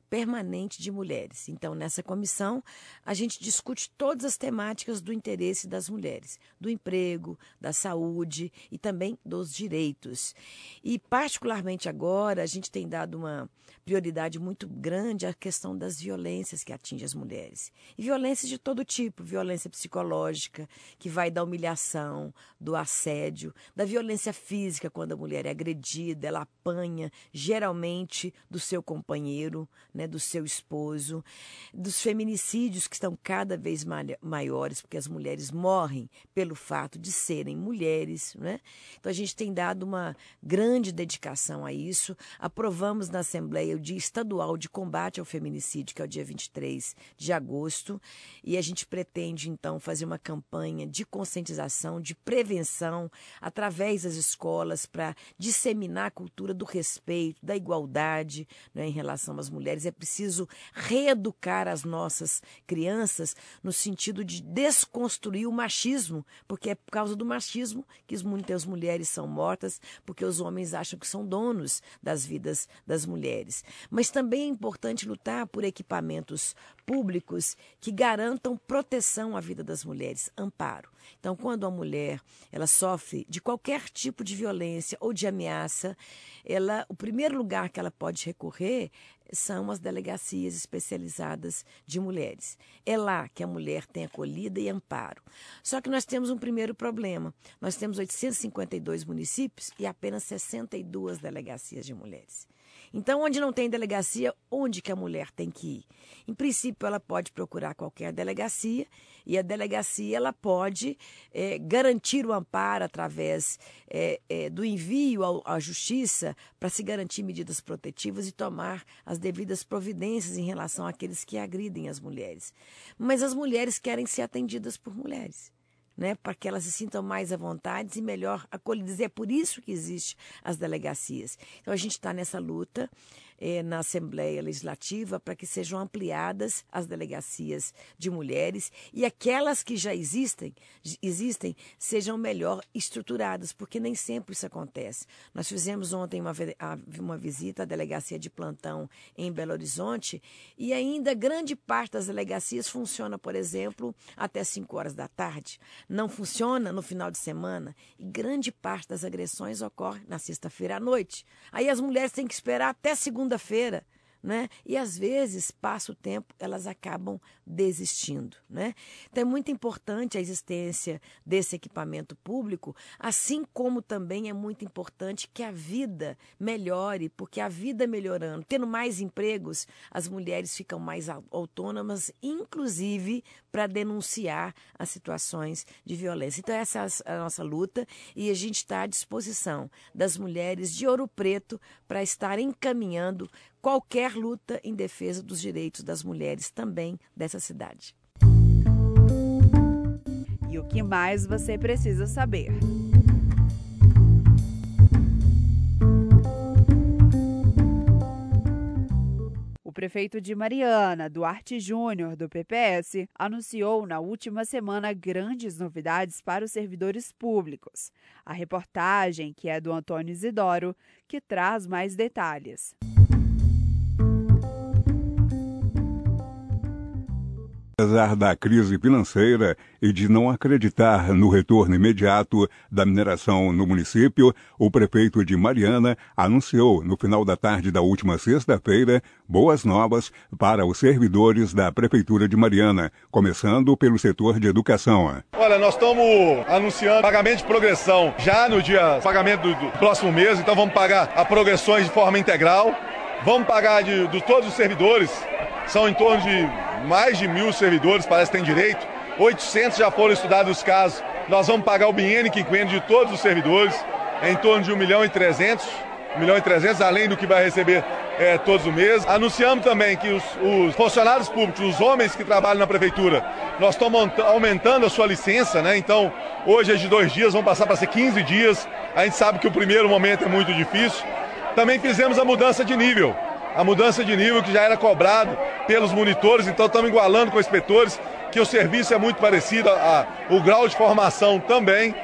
permanente 0.09 0.81
de 0.81 0.91
mulheres. 0.91 1.49
Então, 1.49 1.75
nessa 1.75 2.01
comissão, 2.01 2.63
a 3.05 3.13
gente 3.13 3.41
discute 3.41 3.89
todas 3.97 4.25
as 4.25 4.37
temáticas 4.37 5.01
do 5.01 5.13
interesse 5.13 5.67
das 5.67 5.89
mulheres, 5.89 6.39
do 6.59 6.69
emprego, 6.69 7.37
da 7.59 7.73
saúde 7.73 8.51
e 8.71 8.77
também 8.77 9.17
dos 9.25 9.53
direitos. 9.53 10.35
E, 10.83 10.97
particularmente 10.97 11.89
agora, 11.89 12.43
a 12.43 12.45
gente 12.45 12.71
tem 12.71 12.87
dado 12.87 13.15
uma 13.15 13.49
prioridade 13.83 14.37
muito 14.37 14.67
grande 14.67 15.25
à 15.25 15.33
questão 15.33 15.77
das 15.77 15.99
violências 15.99 16.63
que 16.63 16.73
atingem 16.73 17.05
as 17.05 17.13
mulheres. 17.13 17.71
E 17.97 18.03
violências 18.03 18.49
de 18.49 18.57
todo 18.57 18.83
tipo: 18.83 19.23
violência 19.23 19.69
psicológica, 19.69 20.67
que 20.99 21.09
vai 21.09 21.31
da 21.31 21.43
humilhação, 21.43 22.33
do 22.59 22.75
assédio, 22.75 23.53
da 23.75 23.85
violência 23.85 24.33
física, 24.33 24.89
quando 24.89 25.13
a 25.13 25.17
mulher 25.17 25.45
é 25.45 25.51
agredida, 25.51 26.27
ela 26.27 26.41
apanha, 26.41 27.11
geralmente, 27.31 28.33
do 28.49 28.59
seu 28.59 28.83
companheiro 28.83 29.67
né, 29.97 30.07
do 30.07 30.19
seu 30.19 30.45
esposo, 30.45 31.25
dos 31.73 31.99
feminicídios 31.99 32.87
que 32.87 32.95
estão 32.95 33.17
cada 33.23 33.57
vez 33.57 33.83
maiores, 34.21 34.79
porque 34.79 34.95
as 34.95 35.07
mulheres 35.07 35.49
morrem 35.49 36.07
pelo 36.35 36.53
fato 36.53 36.99
de 36.99 37.11
serem 37.11 37.57
mulheres. 37.57 38.35
Né? 38.35 38.59
Então 38.99 39.09
a 39.09 39.13
gente 39.13 39.35
tem 39.35 39.51
dado 39.51 39.81
uma 39.81 40.15
grande 40.41 40.91
dedicação 40.91 41.65
a 41.65 41.73
isso. 41.73 42.15
Aprovamos 42.37 43.09
na 43.09 43.19
Assembleia 43.19 43.75
o 43.75 43.79
Dia 43.79 43.97
Estadual 43.97 44.55
de 44.55 44.69
Combate 44.69 45.19
ao 45.19 45.25
Feminicídio, 45.25 45.95
que 45.95 46.01
é 46.01 46.05
o 46.05 46.07
dia 46.07 46.23
23 46.23 46.95
de 47.17 47.33
agosto, 47.33 47.99
e 48.43 48.55
a 48.55 48.61
gente 48.61 48.85
pretende 48.85 49.49
então 49.49 49.79
fazer 49.79 50.05
uma 50.05 50.19
campanha 50.19 50.85
de 50.85 51.03
conscientização, 51.05 51.99
de 51.99 52.13
prevenção, 52.13 53.09
através 53.41 54.03
das 54.03 54.13
escolas, 54.13 54.85
para 54.85 55.15
disseminar 55.39 56.05
a 56.05 56.11
cultura 56.11 56.53
do 56.53 56.65
respeito, 56.65 57.43
da 57.43 57.55
igualdade 57.55 58.47
né, 58.75 58.87
em 58.87 58.91
relação 58.91 59.39
às 59.39 59.49
mulheres 59.49 59.86
é 59.87 59.91
preciso 59.91 60.47
reeducar 60.73 61.67
as 61.67 61.83
nossas 61.83 62.41
crianças 62.65 63.35
no 63.63 63.71
sentido 63.71 64.23
de 64.23 64.41
desconstruir 64.41 65.47
o 65.47 65.51
machismo, 65.51 66.25
porque 66.47 66.71
é 66.71 66.75
por 66.75 66.91
causa 66.91 67.15
do 67.15 67.25
machismo 67.25 67.85
que 68.05 68.17
muitas 68.23 68.65
mulheres 68.65 69.09
são 69.09 69.27
mortas, 69.27 69.79
porque 70.05 70.25
os 70.25 70.39
homens 70.39 70.73
acham 70.73 70.99
que 70.99 71.07
são 71.07 71.25
donos 71.25 71.81
das 72.01 72.25
vidas 72.25 72.67
das 72.85 73.05
mulheres. 73.05 73.63
Mas 73.89 74.09
também 74.09 74.43
é 74.43 74.47
importante 74.47 75.07
lutar 75.07 75.47
por 75.47 75.63
equipamentos 75.63 76.55
públicos 76.85 77.57
que 77.79 77.91
garantam 77.91 78.57
proteção 78.57 79.35
à 79.35 79.41
vida 79.41 79.63
das 79.63 79.83
mulheres, 79.83 80.29
amparo. 80.37 80.89
Então, 81.19 81.35
quando 81.35 81.65
a 81.65 81.71
mulher 81.71 82.21
ela 82.51 82.67
sofre 82.67 83.25
de 83.29 83.41
qualquer 83.41 83.89
tipo 83.89 84.23
de 84.23 84.35
violência 84.35 84.97
ou 84.99 85.13
de 85.13 85.27
ameaça, 85.27 85.97
ela, 86.45 86.85
o 86.89 86.95
primeiro 86.95 87.37
lugar 87.37 87.69
que 87.69 87.79
ela 87.79 87.91
pode 87.91 88.25
recorrer 88.25 88.91
são 89.31 89.69
as 89.71 89.79
delegacias 89.79 90.55
especializadas 90.55 91.65
de 91.85 91.99
mulheres. 91.99 92.57
É 92.85 92.97
lá 92.97 93.27
que 93.29 93.43
a 93.43 93.47
mulher 93.47 93.85
tem 93.85 94.05
acolhida 94.05 94.59
e 94.59 94.69
amparo. 94.69 95.21
Só 95.63 95.81
que 95.81 95.89
nós 95.89 96.05
temos 96.05 96.29
um 96.29 96.37
primeiro 96.37 96.73
problema. 96.73 97.33
Nós 97.59 97.75
temos 97.75 97.97
852 97.97 99.05
municípios 99.05 99.71
e 99.77 99.85
apenas 99.85 100.23
62 100.23 101.19
delegacias 101.19 101.85
de 101.85 101.93
mulheres. 101.93 102.47
Então, 102.97 103.21
onde 103.21 103.39
não 103.39 103.53
tem 103.53 103.69
delegacia, 103.69 104.33
onde 104.49 104.81
que 104.81 104.91
a 104.91 104.95
mulher 104.95 105.29
tem 105.29 105.51
que 105.51 105.67
ir? 105.67 105.85
Em 106.27 106.33
princípio, 106.33 106.87
ela 106.87 106.99
pode 106.99 107.31
procurar 107.31 107.75
qualquer 107.75 108.11
delegacia 108.11 108.87
e 109.23 109.37
a 109.37 109.43
delegacia 109.43 110.17
ela 110.17 110.33
pode 110.33 110.97
é, 111.31 111.59
garantir 111.59 112.25
o 112.25 112.33
amparo 112.33 112.83
através 112.83 113.59
é, 113.87 114.19
é, 114.27 114.49
do 114.49 114.65
envio 114.65 115.23
ao, 115.23 115.43
à 115.45 115.59
justiça 115.59 116.35
para 116.59 116.69
se 116.69 116.81
garantir 116.81 117.21
medidas 117.21 117.61
protetivas 117.61 118.27
e 118.27 118.31
tomar 118.31 118.83
as 119.05 119.19
devidas 119.19 119.63
providências 119.63 120.35
em 120.35 120.45
relação 120.45 120.87
àqueles 120.87 121.23
que 121.23 121.37
agridem 121.37 121.89
as 121.89 121.99
mulheres. 121.99 122.51
Mas 122.97 123.21
as 123.21 123.35
mulheres 123.35 123.77
querem 123.77 124.07
ser 124.07 124.23
atendidas 124.23 124.75
por 124.75 124.97
mulheres 124.97 125.55
né, 125.97 126.15
para 126.15 126.35
que 126.35 126.47
elas 126.47 126.63
se 126.63 126.71
sintam 126.71 127.01
mais 127.01 127.33
à 127.33 127.37
vontade 127.37 127.97
e 127.97 128.01
melhor 128.01 128.47
acolhidas. 128.51 128.99
E 128.99 129.03
é 129.05 129.09
por 129.09 129.31
isso 129.31 129.61
que 129.61 129.71
existem 129.71 130.15
as 130.43 130.57
delegacias. 130.57 131.37
Então 131.61 131.73
a 131.73 131.77
gente 131.77 131.93
está 131.93 132.13
nessa 132.13 132.39
luta 132.39 132.89
eh, 133.39 133.61
na 133.63 133.79
Assembleia 133.79 134.41
Legislativa 134.41 135.19
para 135.19 135.35
que 135.35 135.45
sejam 135.45 135.79
ampliadas 135.79 136.65
as 136.71 136.85
delegacias 136.85 137.73
de 137.97 138.09
mulheres 138.09 138.71
e 138.93 139.05
aquelas 139.05 139.63
que 139.63 139.77
já 139.77 139.93
existem, 139.93 140.53
existem 141.01 141.55
sejam 141.77 142.17
melhor 142.17 142.63
estruturadas, 142.73 143.53
porque 143.53 143.79
nem 143.79 143.95
sempre 143.95 144.33
isso 144.33 144.45
acontece. 144.45 145.05
Nós 145.33 145.47
fizemos 145.47 145.93
ontem 145.93 146.21
uma, 146.21 146.33
uma 146.99 147.17
visita 147.17 147.63
à 147.63 147.65
delegacia 147.65 148.17
de 148.17 148.29
plantão 148.29 148.89
em 149.17 149.31
Belo 149.31 149.51
Horizonte 149.51 150.21
e 150.57 150.73
ainda 150.73 151.13
grande 151.13 151.55
parte 151.55 151.93
das 151.93 152.07
delegacias 152.07 152.67
funciona, 152.67 153.17
por 153.17 153.35
exemplo, 153.35 153.95
até 154.15 154.43
5 154.43 154.77
horas 154.77 154.93
da 154.93 155.07
tarde. 155.07 155.59
Não 155.87 156.07
funciona 156.07 156.71
no 156.71 156.81
final 156.81 157.11
de 157.11 157.17
semana 157.17 157.75
e 157.99 158.05
grande 158.05 158.51
parte 158.51 158.89
das 158.89 159.03
agressões 159.03 159.61
ocorre 159.61 160.01
na 160.07 160.19
sexta-feira 160.19 160.77
à 160.77 160.79
noite. 160.79 161.25
Aí 161.51 161.69
as 161.69 161.79
mulheres 161.79 162.11
têm 162.11 162.27
que 162.27 162.33
esperar 162.33 162.69
até 162.69 162.95
segunda 162.95 163.26
segunda-feira 163.27 163.83
né? 164.21 164.49
E 164.65 164.75
às 164.75 164.97
vezes, 164.97 165.51
passa 165.51 165.91
o 165.91 165.95
tempo, 165.95 166.33
elas 166.39 166.67
acabam 166.67 167.19
desistindo, 167.45 168.37
né? 168.49 168.73
Então 169.09 169.21
é 169.21 169.25
muito 169.25 169.51
importante 169.51 170.17
a 170.17 170.21
existência 170.21 171.01
desse 171.25 171.55
equipamento 171.55 172.15
público, 172.17 172.75
assim 172.99 173.45
como 173.53 173.81
também 173.81 174.29
é 174.29 174.33
muito 174.33 174.65
importante 174.65 175.29
que 175.33 175.43
a 175.43 175.51
vida 175.51 176.17
melhore, 176.39 177.09
porque 177.09 177.39
a 177.39 177.47
vida 177.47 177.87
melhorando, 177.87 178.45
tendo 178.45 178.67
mais 178.67 178.99
empregos, 178.99 179.65
as 179.89 180.07
mulheres 180.07 180.55
ficam 180.55 180.79
mais 180.79 181.07
autônomas, 181.09 182.11
inclusive 182.21 183.23
para 183.51 183.65
denunciar 183.65 184.53
as 184.77 184.89
situações 184.89 185.65
de 185.85 185.95
violência. 185.95 186.41
Então 186.41 186.55
essa 186.55 186.85
é 187.05 187.13
a 187.13 187.19
nossa 187.19 187.43
luta 187.43 187.87
e 188.15 188.29
a 188.29 188.33
gente 188.33 188.57
está 188.57 188.81
à 188.81 188.87
disposição 188.87 189.69
das 189.95 190.17
mulheres 190.17 190.75
de 190.75 190.85
Ouro 190.87 191.07
Preto 191.07 191.59
para 191.87 192.03
estar 192.03 192.39
encaminhando 192.39 193.29
qualquer 193.61 194.15
luta 194.15 194.59
em 194.63 194.73
defesa 194.75 195.21
dos 195.23 195.41
direitos 195.41 195.83
das 195.83 196.03
mulheres 196.03 196.49
também 196.49 196.99
dessa 197.15 197.39
cidade. 197.39 197.95
E 200.49 200.59
o 200.59 200.63
que 200.63 200.81
mais 200.81 201.25
você 201.25 201.57
precisa 201.57 202.07
saber? 202.07 202.49
O 209.63 209.71
prefeito 209.71 210.19
de 210.19 210.33
Mariana, 210.33 211.09
Duarte 211.09 211.59
Júnior, 211.59 212.15
do 212.15 212.27
PPS, 212.27 213.07
anunciou 213.13 213.85
na 213.85 213.99
última 213.99 214.45
semana 214.45 214.93
grandes 214.93 215.59
novidades 215.59 216.21
para 216.21 216.43
os 216.43 216.51
servidores 216.51 217.11
públicos. 217.11 217.91
A 218.25 218.33
reportagem, 218.33 219.33
que 219.33 219.49
é 219.49 219.61
do 219.61 219.71
Antônio 219.71 220.11
Isidoro, 220.11 220.75
que 221.07 221.21
traz 221.21 221.67
mais 221.67 221.95
detalhes. 221.95 222.73
Apesar 227.79 228.15
da 228.15 228.35
crise 228.35 228.75
financeira 228.79 229.55
e 229.79 229.93
de 229.93 230.09
não 230.09 230.31
acreditar 230.31 231.13
no 231.13 231.29
retorno 231.29 231.75
imediato 231.75 232.49
da 232.71 232.83
mineração 232.83 233.53
no 233.53 233.67
município, 233.67 234.33
o 234.57 234.71
prefeito 234.71 235.23
de 235.23 235.37
Mariana 235.37 235.95
anunciou 236.17 236.83
no 236.83 236.97
final 236.97 237.23
da 237.23 237.37
tarde 237.37 237.69
da 237.69 237.79
última 237.79 238.17
sexta-feira 238.17 238.99
boas 239.29 239.63
novas 239.63 240.11
para 240.39 240.65
os 240.65 240.79
servidores 240.79 241.53
da 241.53 241.71
Prefeitura 241.71 242.27
de 242.27 242.35
Mariana, 242.35 242.91
começando 243.11 243.77
pelo 243.77 243.99
setor 243.99 244.39
de 244.39 244.47
educação. 244.47 245.21
Olha, 245.37 245.59
nós 245.59 245.75
estamos 245.75 246.03
anunciando 246.47 247.03
pagamento 247.03 247.37
de 247.37 247.45
progressão 247.45 248.11
já 248.17 248.49
no 248.49 248.59
dia 248.59 248.99
pagamento 249.03 249.53
do, 249.53 249.71
próximo 249.77 250.11
mês, 250.11 250.39
então 250.39 250.55
vamos 250.55 250.73
pagar 250.73 251.13
a 251.15 251.23
progressões 251.23 251.85
de 251.85 251.91
forma 251.91 252.17
integral, 252.17 252.75
vamos 253.23 253.47
pagar 253.47 253.83
de, 253.83 254.07
de 254.07 254.19
todos 254.23 254.49
os 254.49 254.55
servidores, 254.55 255.11
são 255.67 255.87
em 255.87 255.93
torno 255.93 256.23
de 256.23 256.66
mais 256.85 257.17
de 257.17 257.27
mil 257.27 257.51
servidores, 257.51 258.05
parece 258.05 258.31
que 258.31 258.37
tem 258.37 258.45
direito. 258.45 258.85
800 259.19 259.77
já 259.77 259.89
foram 259.89 260.13
estudados 260.13 260.57
os 260.57 260.63
casos. 260.63 261.03
Nós 261.27 261.47
vamos 261.47 261.65
pagar 261.65 261.87
o 261.87 261.93
biênio 261.93 262.31
quinquênio 262.31 262.67
de 262.67 262.79
todos 262.81 263.13
os 263.13 263.19
servidores, 263.19 263.73
em 264.23 264.35
torno 264.35 264.63
de 264.63 264.71
1 264.71 264.75
milhão 264.75 265.03
e 265.03 265.09
300, 265.09 265.67
1 266.15 266.19
milhão 266.19 266.37
e 266.37 266.41
300, 266.41 266.81
além 266.81 267.07
do 267.07 267.17
que 267.17 267.25
vai 267.25 267.43
receber 267.43 267.83
é, 268.17 268.37
todos 268.37 268.65
os 268.65 268.73
meses. 268.73 269.07
Anunciamos 269.07 269.63
também 269.63 269.95
que 269.95 270.09
os, 270.09 270.23
os, 270.41 270.75
funcionários 270.75 271.29
públicos, 271.29 271.61
os 271.61 271.81
homens 271.81 272.15
que 272.15 272.23
trabalham 272.23 272.59
na 272.59 272.67
prefeitura, 272.67 273.23
nós 273.59 273.75
estamos 273.75 274.09
aumentando 274.19 274.85
a 274.85 274.89
sua 274.89 275.05
licença, 275.05 275.61
né? 275.61 275.77
Então, 275.77 276.11
hoje 276.45 276.71
é 276.71 276.75
de 276.75 276.87
dois 276.87 277.11
dias, 277.11 277.33
vão 277.33 277.43
passar 277.43 277.65
para 277.65 277.75
ser 277.75 277.87
15 277.87 278.23
dias. 278.23 278.67
A 278.95 279.03
gente 279.03 279.15
sabe 279.15 279.39
que 279.39 279.47
o 279.47 279.51
primeiro 279.51 279.87
momento 279.89 280.25
é 280.25 280.27
muito 280.27 280.53
difícil. 280.53 281.05
Também 281.55 281.79
fizemos 281.79 282.19
a 282.19 282.25
mudança 282.25 282.63
de 282.63 282.75
nível. 282.75 283.15
A 283.57 283.63
mudança 283.63 284.05
de 284.05 284.15
nível 284.15 284.43
que 284.43 284.53
já 284.53 284.61
era 284.61 284.77
cobrado 284.77 285.35
pelos 285.65 285.91
monitores, 285.91 286.47
então 286.47 286.67
estamos 286.67 286.91
igualando 286.91 287.31
com 287.31 287.39
os 287.39 287.45
inspetores, 287.47 287.99
que 288.31 288.39
o 288.39 288.45
serviço 288.45 288.93
é 288.93 288.99
muito 288.99 289.19
parecido, 289.19 289.67
a, 289.67 289.73
a, 290.29 290.33
o 290.35 290.39
grau 290.43 290.67
de 290.67 290.75
formação 290.75 291.39
também. 291.39 291.95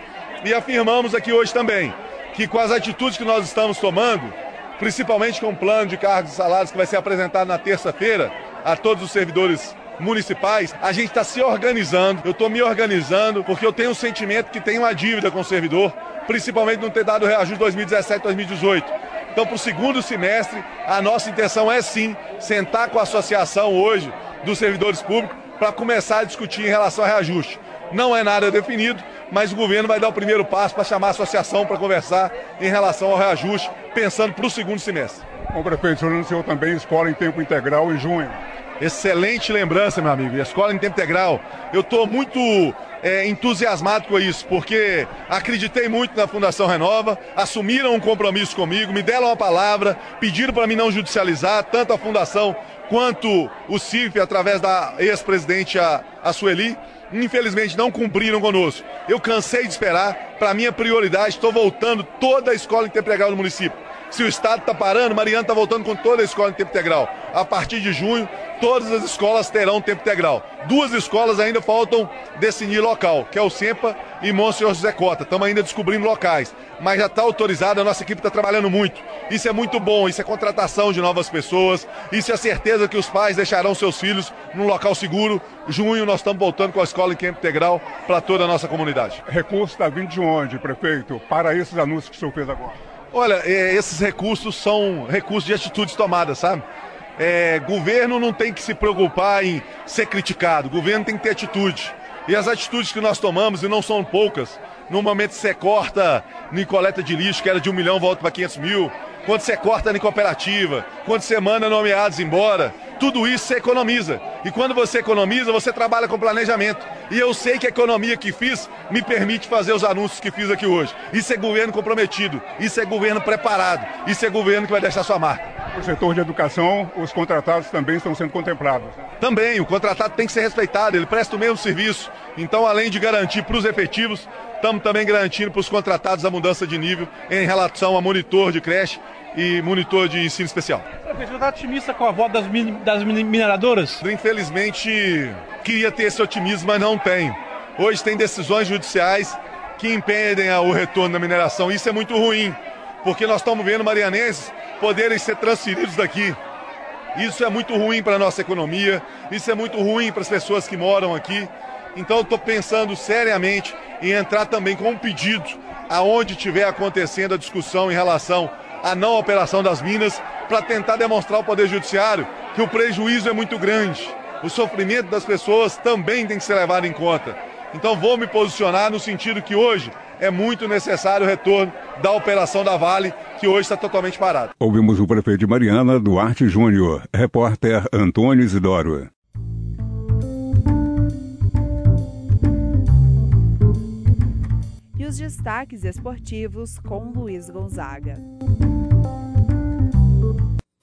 E 0.44 0.52
afirmamos 0.52 1.14
aqui 1.14 1.32
hoje 1.32 1.54
também 1.54 1.94
que 2.34 2.48
com 2.48 2.58
as 2.58 2.72
atitudes 2.72 3.20
que 3.20 3.24
nós 3.24 3.46
estamos 3.46 3.78
tomando, 3.78 4.34
principalmente 4.80 5.40
com 5.40 5.50
o 5.50 5.56
plano 5.56 5.86
de 5.86 5.96
cargos 5.96 6.32
e 6.32 6.36
salários 6.36 6.72
que 6.72 6.78
vai 6.78 6.88
ser 6.88 6.98
apresentado 6.98 7.48
na 7.48 7.60
terça-feira 7.60 8.32
a 8.66 8.76
todos 8.76 9.04
os 9.04 9.12
servidores 9.12 9.76
municipais, 10.00 10.74
a 10.82 10.92
gente 10.92 11.10
está 11.10 11.24
se 11.24 11.40
organizando, 11.40 12.24
eu 12.26 12.32
estou 12.32 12.50
me 12.50 12.64
organizando, 12.64 13.44
porque 13.44 13.64
eu 13.64 13.72
tenho 13.72 13.92
um 13.92 13.94
sentimento 13.94 14.50
que 14.50 14.60
tem 14.60 14.80
uma 14.80 14.92
dívida 14.92 15.30
com 15.30 15.42
o 15.42 15.46
servidor, 15.46 15.94
principalmente 16.26 16.82
não 16.82 16.90
ter 16.90 17.04
dado 17.04 17.26
o 17.26 17.28
reajuste 17.28 17.60
2017 17.60 18.24
2018. 18.24 19.03
Então, 19.34 19.48
para 19.48 19.56
o 19.56 19.60
segundo 19.60 20.00
semestre, 20.04 20.64
a 20.86 21.02
nossa 21.02 21.28
intenção 21.28 21.72
é 21.72 21.82
sim 21.82 22.16
sentar 22.40 22.90
com 22.90 23.00
a 23.00 23.02
associação 23.02 23.74
hoje 23.74 24.14
dos 24.46 24.60
servidores 24.60 25.02
públicos 25.02 25.36
para 25.58 25.72
começar 25.72 26.20
a 26.20 26.24
discutir 26.24 26.62
em 26.62 26.70
relação 26.70 27.04
ao 27.04 27.10
reajuste. 27.10 27.60
Não 27.92 28.16
é 28.16 28.24
nada 28.24 28.52
definido, 28.52 29.04
mas 29.32 29.52
o 29.52 29.56
governo 29.56 29.88
vai 29.88 30.00
dar 30.00 30.10
o 30.10 30.14
primeiro 30.14 30.46
passo 30.46 30.76
para 30.76 30.84
chamar 30.84 31.08
a 31.08 31.10
associação 31.10 31.66
para 31.66 31.78
conversar 31.80 32.32
em 32.62 32.70
relação 32.70 33.10
ao 33.10 33.18
reajuste, 33.18 33.72
pensando 33.96 34.34
para 34.34 34.46
o 34.46 34.52
segundo 34.52 34.80
semestre. 34.80 35.26
O 35.56 35.64
prefeito, 35.64 35.96
o 35.96 36.00
senhor 36.00 36.14
anunciou 36.14 36.44
também 36.44 36.76
escola 36.76 37.10
em 37.10 37.16
tempo 37.16 37.42
integral 37.42 37.92
em 37.92 37.98
junho. 37.98 38.30
Excelente 38.84 39.54
lembrança, 39.54 40.02
meu 40.02 40.12
amigo. 40.12 40.36
E 40.36 40.42
a 40.42 40.44
escola 40.44 40.74
em 40.74 40.78
tempo 40.78 41.00
integral, 41.00 41.40
eu 41.72 41.80
estou 41.80 42.06
muito 42.06 42.38
é, 43.02 43.26
entusiasmado 43.26 44.10
com 44.10 44.20
isso, 44.20 44.46
porque 44.46 45.08
acreditei 45.30 45.88
muito 45.88 46.18
na 46.18 46.28
Fundação 46.28 46.68
Renova, 46.68 47.18
assumiram 47.34 47.96
um 47.96 48.00
compromisso 48.00 48.54
comigo, 48.54 48.92
me 48.92 49.02
deram 49.02 49.28
uma 49.28 49.38
palavra, 49.38 49.98
pediram 50.20 50.54
para 50.54 50.68
mim 50.68 50.76
não 50.76 50.92
judicializar, 50.92 51.64
tanto 51.64 51.94
a 51.94 51.98
Fundação 51.98 52.54
quanto 52.90 53.50
o 53.70 53.80
CIF, 53.80 54.20
através 54.20 54.60
da 54.60 54.96
ex-presidente 55.00 55.80
a, 55.80 56.04
a 56.22 56.34
Sueli 56.34 56.78
infelizmente 57.14 57.78
não 57.78 57.92
cumpriram 57.92 58.42
conosco. 58.42 58.86
Eu 59.08 59.20
cansei 59.20 59.64
de 59.64 59.70
esperar, 59.70 60.36
para 60.40 60.54
minha 60.54 60.72
prioridade, 60.72 61.30
estou 61.30 61.52
voltando 61.52 62.04
toda 62.04 62.52
a 62.52 62.56
escola 62.56 62.88
integral 62.88 63.30
no 63.30 63.38
município. 63.38 63.83
Se 64.14 64.22
o 64.22 64.28
Estado 64.28 64.60
está 64.60 64.76
parando, 64.76 65.16
Mariana 65.16 65.42
está 65.42 65.56
voltando 65.56 65.84
com 65.84 65.96
toda 65.96 66.22
a 66.22 66.26
escola 66.26 66.52
em 66.52 66.54
tempo 66.54 66.70
integral. 66.70 67.10
A 67.34 67.44
partir 67.44 67.82
de 67.82 67.92
junho, 67.92 68.30
todas 68.62 68.92
as 68.92 69.04
escolas 69.04 69.50
terão 69.50 69.82
tempo 69.82 70.02
integral. 70.04 70.46
Duas 70.68 70.94
escolas 70.94 71.40
ainda 71.40 71.60
faltam 71.64 72.08
definir 72.40 72.80
local, 72.80 73.26
que 73.32 73.40
é 73.40 73.42
o 73.42 73.50
SEMPA 73.50 73.98
e 74.22 74.32
Monsenhor 74.32 74.72
José 74.76 74.92
Cota. 74.92 75.24
Estamos 75.24 75.48
ainda 75.48 75.64
descobrindo 75.64 76.06
locais, 76.06 76.56
mas 76.80 77.00
já 77.00 77.08
está 77.08 77.24
autorizada, 77.24 77.82
a 77.82 77.84
nossa 77.84 78.04
equipe 78.04 78.20
está 78.20 78.30
trabalhando 78.30 78.70
muito. 78.70 79.02
Isso 79.32 79.50
é 79.50 79.52
muito 79.52 79.80
bom, 79.80 80.08
isso 80.08 80.22
é 80.22 80.24
contratação 80.24 80.94
de 80.94 81.02
novas 81.02 81.28
pessoas, 81.28 81.88
isso 82.12 82.32
é 82.32 82.38
certeza 82.38 82.88
que 82.88 82.98
os 82.98 83.10
pais 83.10 83.36
deixarão 83.36 83.74
seus 83.74 84.00
filhos 84.00 84.32
num 84.54 84.68
local 84.68 84.94
seguro. 84.94 85.42
Junho 85.68 86.06
nós 86.06 86.20
estamos 86.20 86.40
voltando 86.40 86.72
com 86.72 86.82
a 86.82 86.84
escola 86.84 87.14
em 87.14 87.18
tempo 87.18 87.40
integral 87.40 87.82
para 88.06 88.22
toda 88.22 88.44
a 88.44 88.48
nossa 88.48 88.68
comunidade. 88.68 89.24
Recurso 89.28 89.74
está 89.74 89.90
vindo 89.90 90.10
de 90.10 90.22
onde, 90.22 90.60
prefeito, 90.60 91.20
para 91.28 91.58
esses 91.58 91.80
anúncios 91.80 92.10
que 92.10 92.18
o 92.18 92.20
senhor 92.20 92.32
fez 92.32 92.48
agora? 92.48 92.93
Olha, 93.16 93.44
é, 93.46 93.76
esses 93.76 94.00
recursos 94.00 94.56
são 94.56 95.06
recursos 95.08 95.46
de 95.46 95.54
atitudes 95.54 95.96
tomadas, 95.96 96.40
sabe? 96.40 96.64
É, 97.20 97.60
governo 97.60 98.20
não 98.20 98.34
tem 98.34 98.52
que 98.52 98.60
se 98.60 98.74
preocupar 98.74 99.46
em 99.46 99.62
ser 99.86 100.08
criticado, 100.08 100.68
governo 100.68 101.06
tem 101.06 101.16
que 101.16 101.22
ter 101.22 101.30
atitude. 101.30 101.94
E 102.28 102.36
as 102.36 102.48
atitudes 102.48 102.92
que 102.92 103.00
nós 103.00 103.20
tomamos, 103.20 103.62
e 103.62 103.68
não 103.68 103.84
são 103.84 104.04
poucas, 104.04 104.60
no 104.90 105.04
momento 105.04 105.34
você 105.34 105.54
corta 105.54 106.26
em 106.52 106.66
coleta 106.66 107.04
de 107.04 107.16
lixo, 107.16 107.44
que 107.44 107.50
era 107.50 107.60
de 107.60 107.70
um 107.70 107.74
milhão, 107.74 108.00
volta 108.00 108.20
para 108.20 108.32
500 108.32 108.58
mil, 108.58 108.92
quando 109.28 109.42
você 109.42 109.56
corta 109.56 109.96
em 109.96 110.00
cooperativa, 110.00 110.84
quando 111.06 111.22
você 111.22 111.40
manda 111.40 111.70
nomeados 111.70 112.20
embora, 112.20 112.74
tudo 113.00 113.28
isso 113.28 113.46
você 113.46 113.58
economiza. 113.58 114.20
E 114.46 114.52
quando 114.52 114.74
você 114.74 115.00
economiza, 115.00 115.52
você 115.52 115.72
trabalha 115.72 116.08
com 116.08 116.20
planejamento. 116.20 116.86
E 117.10 117.18
eu 117.18 117.34
sei 117.34 117.58
que 117.58 117.66
a 117.66 117.70
economia 117.70 118.18
que 118.18 118.34
fiz 118.34 118.70
me 118.92 119.02
permite 119.02 119.48
fazer 119.48 119.72
os 119.74 119.84
anúncios 119.84 120.20
que 120.20 120.32
fiz 120.32 120.52
aqui 120.52 120.66
hoje. 120.66 120.94
Isso 121.14 121.34
é 121.34 121.38
governo 121.38 121.72
comprometido, 121.72 122.42
isso 122.60 122.80
é 122.82 122.86
governo 122.86 123.22
preparado, 123.22 123.86
isso 124.06 124.26
é 124.26 124.30
governo 124.30 124.66
que 124.66 124.72
vai 124.72 124.82
deixar 124.82 125.04
sua 125.04 125.18
marca. 125.18 125.54
No 125.78 125.84
setor 125.84 126.14
de 126.14 126.20
educação, 126.20 126.92
os 126.98 127.14
contratados 127.14 127.70
também 127.70 127.96
estão 127.96 128.14
sendo 128.14 128.32
contemplados. 128.32 128.90
Também, 129.20 129.60
o 129.60 129.66
contratado 129.66 130.14
tem 130.14 130.28
que 130.28 130.34
ser 130.34 130.42
respeitado, 130.42 130.98
ele 130.98 131.06
presta 131.06 131.36
o 131.36 131.40
mesmo 131.40 131.58
serviço. 131.58 132.12
Então, 132.38 132.68
além 132.68 132.90
de 132.92 133.00
garantir 133.00 133.44
para 133.44 133.58
os 133.58 133.66
efetivos, 133.66 134.28
estamos 134.56 134.84
também 134.84 135.06
garantindo 135.06 135.52
para 135.52 135.60
os 135.62 135.70
contratados 135.70 136.26
a 136.26 136.30
mudança 136.30 136.68
de 136.68 136.78
nível 136.78 137.08
em 137.30 137.46
relação 137.46 137.98
a 137.98 138.02
monitor 138.02 138.52
de 138.52 138.60
creche 138.60 139.00
e 139.36 139.62
monitor 139.62 140.08
de 140.08 140.24
ensino 140.24 140.46
especial. 140.46 140.84
Prefeito, 141.04 141.34
está 141.34 141.50
otimista 141.50 141.94
com 141.94 142.06
a 142.06 142.12
volta 142.12 142.42
das, 142.42 142.48
min 142.52 142.74
das 142.84 143.04
mineradoras? 143.04 144.02
Infelizmente, 144.04 144.33
queria 145.64 145.92
ter 145.92 146.04
esse 146.04 146.22
otimismo, 146.22 146.68
mas 146.68 146.80
não 146.80 146.98
tem. 146.98 147.36
Hoje 147.78 148.04
tem 148.04 148.16
decisões 148.16 148.68
judiciais 148.68 149.38
que 149.78 149.92
impedem 149.94 150.52
o 150.52 150.72
retorno 150.72 151.14
da 151.14 151.20
mineração. 151.20 151.72
Isso 151.72 151.90
é 151.90 151.92
muito 151.92 152.16
ruim, 152.16 152.56
porque 153.04 153.26
nós 153.28 153.42
estamos 153.42 153.66
vendo 153.66 153.84
marianenses 153.84 154.52
poderem 154.80 155.18
ser 155.18 155.36
transferidos 155.38 155.96
daqui. 155.96 156.36
Isso 157.18 157.44
é 157.44 157.50
muito 157.50 157.76
ruim 157.76 158.02
para 158.02 158.16
a 158.16 158.20
nossa 158.20 158.42
economia, 158.42 159.02
isso 159.32 159.50
é 159.52 159.56
muito 159.56 159.78
ruim 159.80 160.12
para 160.12 160.22
as 160.22 160.30
pessoas 160.30 160.68
que 160.68 160.76
moram 160.76 161.14
aqui. 161.14 161.48
Então, 161.96 162.22
estou 162.22 162.40
pensando 162.40 162.96
seriamente 162.96 163.76
em 164.02 164.12
entrar 164.12 164.46
também 164.46 164.76
com 164.76 164.90
um 164.90 164.98
pedido 164.98 165.46
aonde 165.90 166.34
estiver 166.34 166.64
acontecendo 166.64 167.36
a 167.36 167.38
discussão 167.38 167.92
em 167.92 167.94
relação 167.94 168.50
à 168.82 168.96
não 168.96 169.18
operação 169.18 169.62
das 169.62 169.82
minas, 169.82 170.22
para 170.48 170.62
tentar 170.62 170.98
demonstrar 170.98 171.38
ao 171.38 171.44
Poder 171.44 171.68
Judiciário 171.68 172.28
que 172.56 172.62
o 172.62 172.68
prejuízo 172.68 173.30
é 173.30 173.34
muito 173.34 173.58
grande. 173.58 174.08
O 174.44 174.50
sofrimento 174.50 175.10
das 175.10 175.24
pessoas 175.24 175.78
também 175.78 176.28
tem 176.28 176.38
que 176.38 176.44
ser 176.44 176.56
levado 176.56 176.86
em 176.86 176.92
conta. 176.92 177.36
Então 177.74 177.96
vou 177.96 178.18
me 178.18 178.28
posicionar 178.28 178.92
no 178.92 179.00
sentido 179.00 179.42
que 179.42 179.56
hoje 179.56 179.90
é 180.20 180.30
muito 180.30 180.68
necessário 180.68 181.26
o 181.26 181.30
retorno 181.30 181.72
da 182.02 182.12
operação 182.12 182.64
da 182.64 182.76
Vale, 182.76 183.14
que 183.40 183.48
hoje 183.48 183.62
está 183.62 183.78
totalmente 183.78 184.20
parado. 184.20 184.52
Ouvimos 184.60 185.00
o 185.00 185.08
prefeito 185.08 185.40
de 185.40 185.48
Mariana, 185.48 185.98
Duarte 186.00 186.48
Júnior, 186.48 187.04
repórter 187.14 187.84
Antônio 187.92 188.44
Isidoro. 188.44 189.10
E 195.00 195.06
os 195.06 195.18
destaques 195.18 195.86
esportivos 195.86 196.78
com 196.80 197.12
Luiz 197.12 197.50
Gonzaga. 197.50 198.18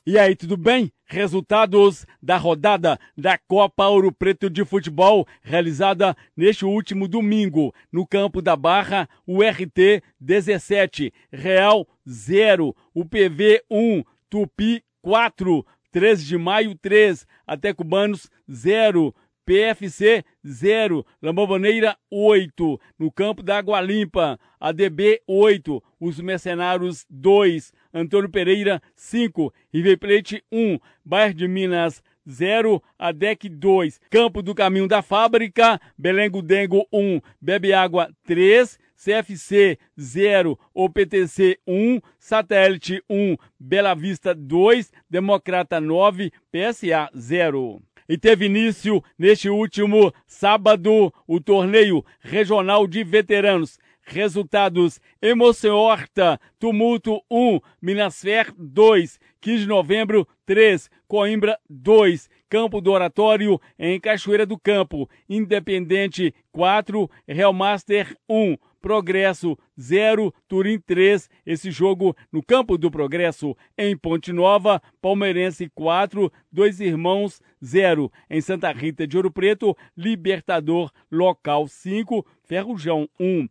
E 0.06 0.18
aí, 0.18 0.34
tudo 0.34 0.56
bem? 0.56 0.90
Resultados 1.04 2.06
da 2.22 2.38
rodada 2.38 2.98
da 3.14 3.36
Copa 3.36 3.86
Ouro 3.86 4.10
Preto 4.10 4.48
de 4.48 4.64
Futebol, 4.64 5.28
realizada 5.42 6.16
neste 6.34 6.64
último 6.64 7.06
domingo, 7.06 7.74
no 7.92 8.06
campo 8.06 8.40
da 8.40 8.56
Barra, 8.56 9.06
o 9.26 9.42
RT 9.42 10.02
17, 10.18 11.12
Real 11.30 11.86
0, 12.08 12.74
o 12.94 13.04
PV 13.04 13.62
1, 13.70 14.02
Tupi 14.30 14.82
4, 15.02 15.66
13 15.92 16.24
de 16.24 16.38
maio 16.38 16.74
3, 16.76 17.26
até 17.46 17.74
Cubanos 17.74 18.30
0, 18.50 19.14
PFC 19.50 20.22
0, 20.46 21.04
Lambobaneira 21.20 21.96
8, 22.08 22.80
no 22.96 23.10
campo 23.10 23.42
da 23.42 23.58
Água 23.58 23.80
Limpa, 23.80 24.38
ADB 24.60 25.20
8, 25.26 25.82
os 25.98 26.20
Mercenários 26.20 27.04
2, 27.10 27.72
Antônio 27.92 28.30
Pereira 28.30 28.80
5, 28.94 29.52
River 29.74 29.98
Plate 29.98 30.44
1, 30.52 30.78
Bairro 31.04 31.34
de 31.34 31.48
Minas 31.48 32.00
0, 32.30 32.80
ADEC 32.96 33.48
2, 33.48 34.00
Campo 34.08 34.40
do 34.40 34.54
Caminho 34.54 34.86
da 34.86 35.02
Fábrica, 35.02 35.80
Belengo 35.98 36.42
Dengo 36.42 36.86
1, 36.92 37.20
Bebe 37.40 37.72
Água 37.72 38.08
3, 38.22 38.78
CFC 38.94 39.76
0, 39.98 40.56
OPTC 40.72 41.58
1, 41.66 42.00
Satélite 42.20 43.02
1, 43.10 43.36
Bela 43.58 43.94
Vista 43.96 44.32
2, 44.32 44.92
Democrata 45.10 45.80
9, 45.80 46.30
PSA 46.52 47.10
0. 47.18 47.82
E 48.10 48.18
teve 48.18 48.46
início 48.46 49.00
neste 49.16 49.48
último 49.48 50.12
sábado 50.26 51.14
o 51.28 51.40
torneio 51.40 52.04
regional 52.18 52.84
de 52.88 53.04
veteranos. 53.04 53.78
Resultados: 54.02 55.00
Emoção 55.22 55.76
Horta, 55.76 56.40
Tumulto 56.58 57.22
1, 57.30 57.60
Minasfer 57.80 58.52
2, 58.58 59.20
15 59.40 59.58
de 59.60 59.68
novembro 59.68 60.26
3, 60.44 60.90
Coimbra 61.06 61.56
2, 61.68 62.28
Campo 62.48 62.80
do 62.80 62.90
Oratório 62.90 63.60
em 63.78 64.00
Cachoeira 64.00 64.44
do 64.44 64.58
Campo, 64.58 65.08
Independente 65.28 66.34
4, 66.50 67.08
Real 67.28 67.52
Master 67.52 68.16
1, 68.28 68.56
Progresso 68.80 69.58
0, 69.78 70.34
Turim 70.48 70.78
3. 70.80 71.28
Esse 71.44 71.70
jogo 71.70 72.16
no 72.32 72.42
campo 72.42 72.78
do 72.78 72.90
Progresso 72.90 73.56
em 73.76 73.96
Ponte 73.96 74.32
Nova, 74.32 74.82
Palmeirense 75.00 75.70
4, 75.74 76.32
Dois 76.50 76.80
Irmãos 76.80 77.40
0. 77.62 78.10
Em 78.28 78.40
Santa 78.40 78.72
Rita 78.72 79.06
de 79.06 79.16
Ouro 79.16 79.30
Preto, 79.30 79.76
Libertador 79.96 80.90
Local 81.10 81.68
5, 81.68 82.26
Ferrujão 82.44 83.08
1. 83.18 83.48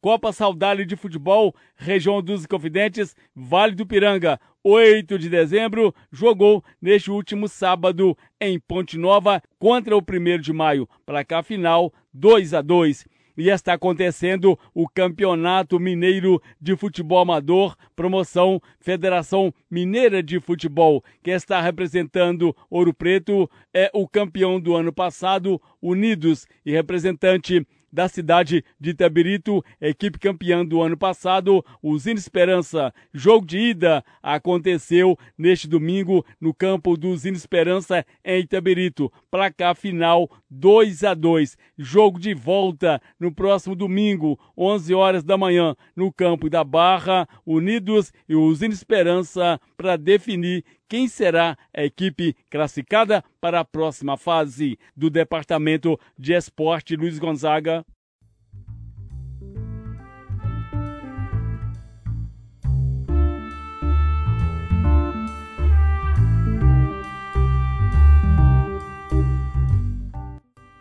Copa 0.00 0.32
Saudade 0.32 0.84
de 0.84 0.96
Futebol, 0.96 1.54
Região 1.76 2.20
dos 2.20 2.44
Confidentes, 2.44 3.14
Vale 3.36 3.76
do 3.76 3.86
Piranga, 3.86 4.40
8 4.64 5.16
de 5.16 5.28
dezembro, 5.28 5.94
jogou 6.10 6.64
neste 6.80 7.08
último 7.08 7.46
sábado 7.46 8.18
em 8.40 8.58
Ponte 8.58 8.98
Nova 8.98 9.40
contra 9.60 9.96
o 9.96 10.00
1 10.00 10.40
de 10.40 10.52
maio. 10.52 10.88
Placar 11.06 11.44
final 11.44 11.92
2 12.12 12.52
a 12.52 12.60
2 12.60 13.06
e 13.36 13.48
está 13.48 13.74
acontecendo 13.74 14.58
o 14.74 14.88
Campeonato 14.88 15.78
Mineiro 15.78 16.42
de 16.60 16.76
Futebol 16.76 17.18
Amador, 17.18 17.76
promoção 17.94 18.60
Federação 18.80 19.52
Mineira 19.70 20.22
de 20.22 20.40
Futebol, 20.40 21.02
que 21.22 21.30
está 21.30 21.60
representando 21.60 22.54
Ouro 22.70 22.92
Preto, 22.92 23.50
é 23.72 23.90
o 23.94 24.06
campeão 24.06 24.60
do 24.60 24.74
ano 24.74 24.92
passado, 24.92 25.60
Unidos, 25.80 26.46
e 26.64 26.72
representante 26.72 27.66
da 27.92 28.08
cidade 28.08 28.64
de 28.80 28.90
Itabirito, 28.90 29.62
equipe 29.80 30.18
campeã 30.18 30.64
do 30.64 30.80
ano 30.80 30.96
passado, 30.96 31.64
Usina 31.82 32.18
Esperança. 32.18 32.94
Jogo 33.12 33.46
de 33.46 33.58
ida 33.58 34.02
aconteceu 34.22 35.18
neste 35.36 35.68
domingo 35.68 36.24
no 36.40 36.54
campo 36.54 36.96
do 36.96 37.10
Usina 37.10 37.36
Esperança 37.36 38.06
em 38.24 38.40
Itabirito. 38.40 39.12
Placar 39.30 39.76
final 39.76 40.30
2 40.50 41.04
a 41.04 41.14
2. 41.14 41.58
Jogo 41.76 42.18
de 42.18 42.32
volta 42.32 43.00
no 43.20 43.32
próximo 43.32 43.74
domingo, 43.74 44.38
11 44.56 44.94
horas 44.94 45.24
da 45.24 45.36
manhã, 45.36 45.76
no 45.94 46.12
campo 46.12 46.48
da 46.48 46.64
Barra, 46.64 47.28
Unidos 47.44 48.12
e 48.28 48.34
Usina 48.34 48.72
Esperança 48.72 49.60
para 49.82 49.96
definir 49.96 50.64
quem 50.88 51.08
será 51.08 51.58
a 51.76 51.82
equipe 51.82 52.36
classificada 52.48 53.24
para 53.40 53.58
a 53.58 53.64
próxima 53.64 54.16
fase 54.16 54.78
do 54.96 55.10
Departamento 55.10 55.98
de 56.16 56.32
Esporte 56.34 56.94
Luiz 56.94 57.18
Gonzaga. 57.18 57.84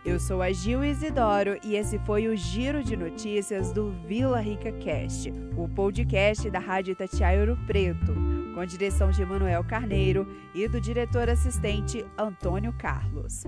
Eu 0.06 0.20
sou 0.20 0.44
a 0.44 0.52
Gil 0.52 0.86
Isidoro 0.86 1.58
e 1.64 1.76
esse 1.76 1.98
foi 2.00 2.28
o 2.28 2.36
Giro 2.36 2.84
de 2.84 2.96
Notícias 2.96 3.72
do 3.72 3.90
Vila 4.06 4.40
Rica 4.40 4.72
Cast, 4.74 5.34
o 5.58 5.68
podcast 5.68 6.48
da 6.52 6.60
Rádio 6.60 6.92
Itatiaia 6.92 7.40
Ouro 7.40 7.58
Preto 7.66 8.31
com 8.54 8.66
direção 8.66 9.12
de 9.12 9.26
Manuel 9.26 9.64
Carneiro 9.64 10.28
e 10.54 10.68
do 10.68 10.80
diretor 10.80 11.30
assistente 11.30 12.06
Antônio 12.18 12.74
Carlos. 12.74 13.44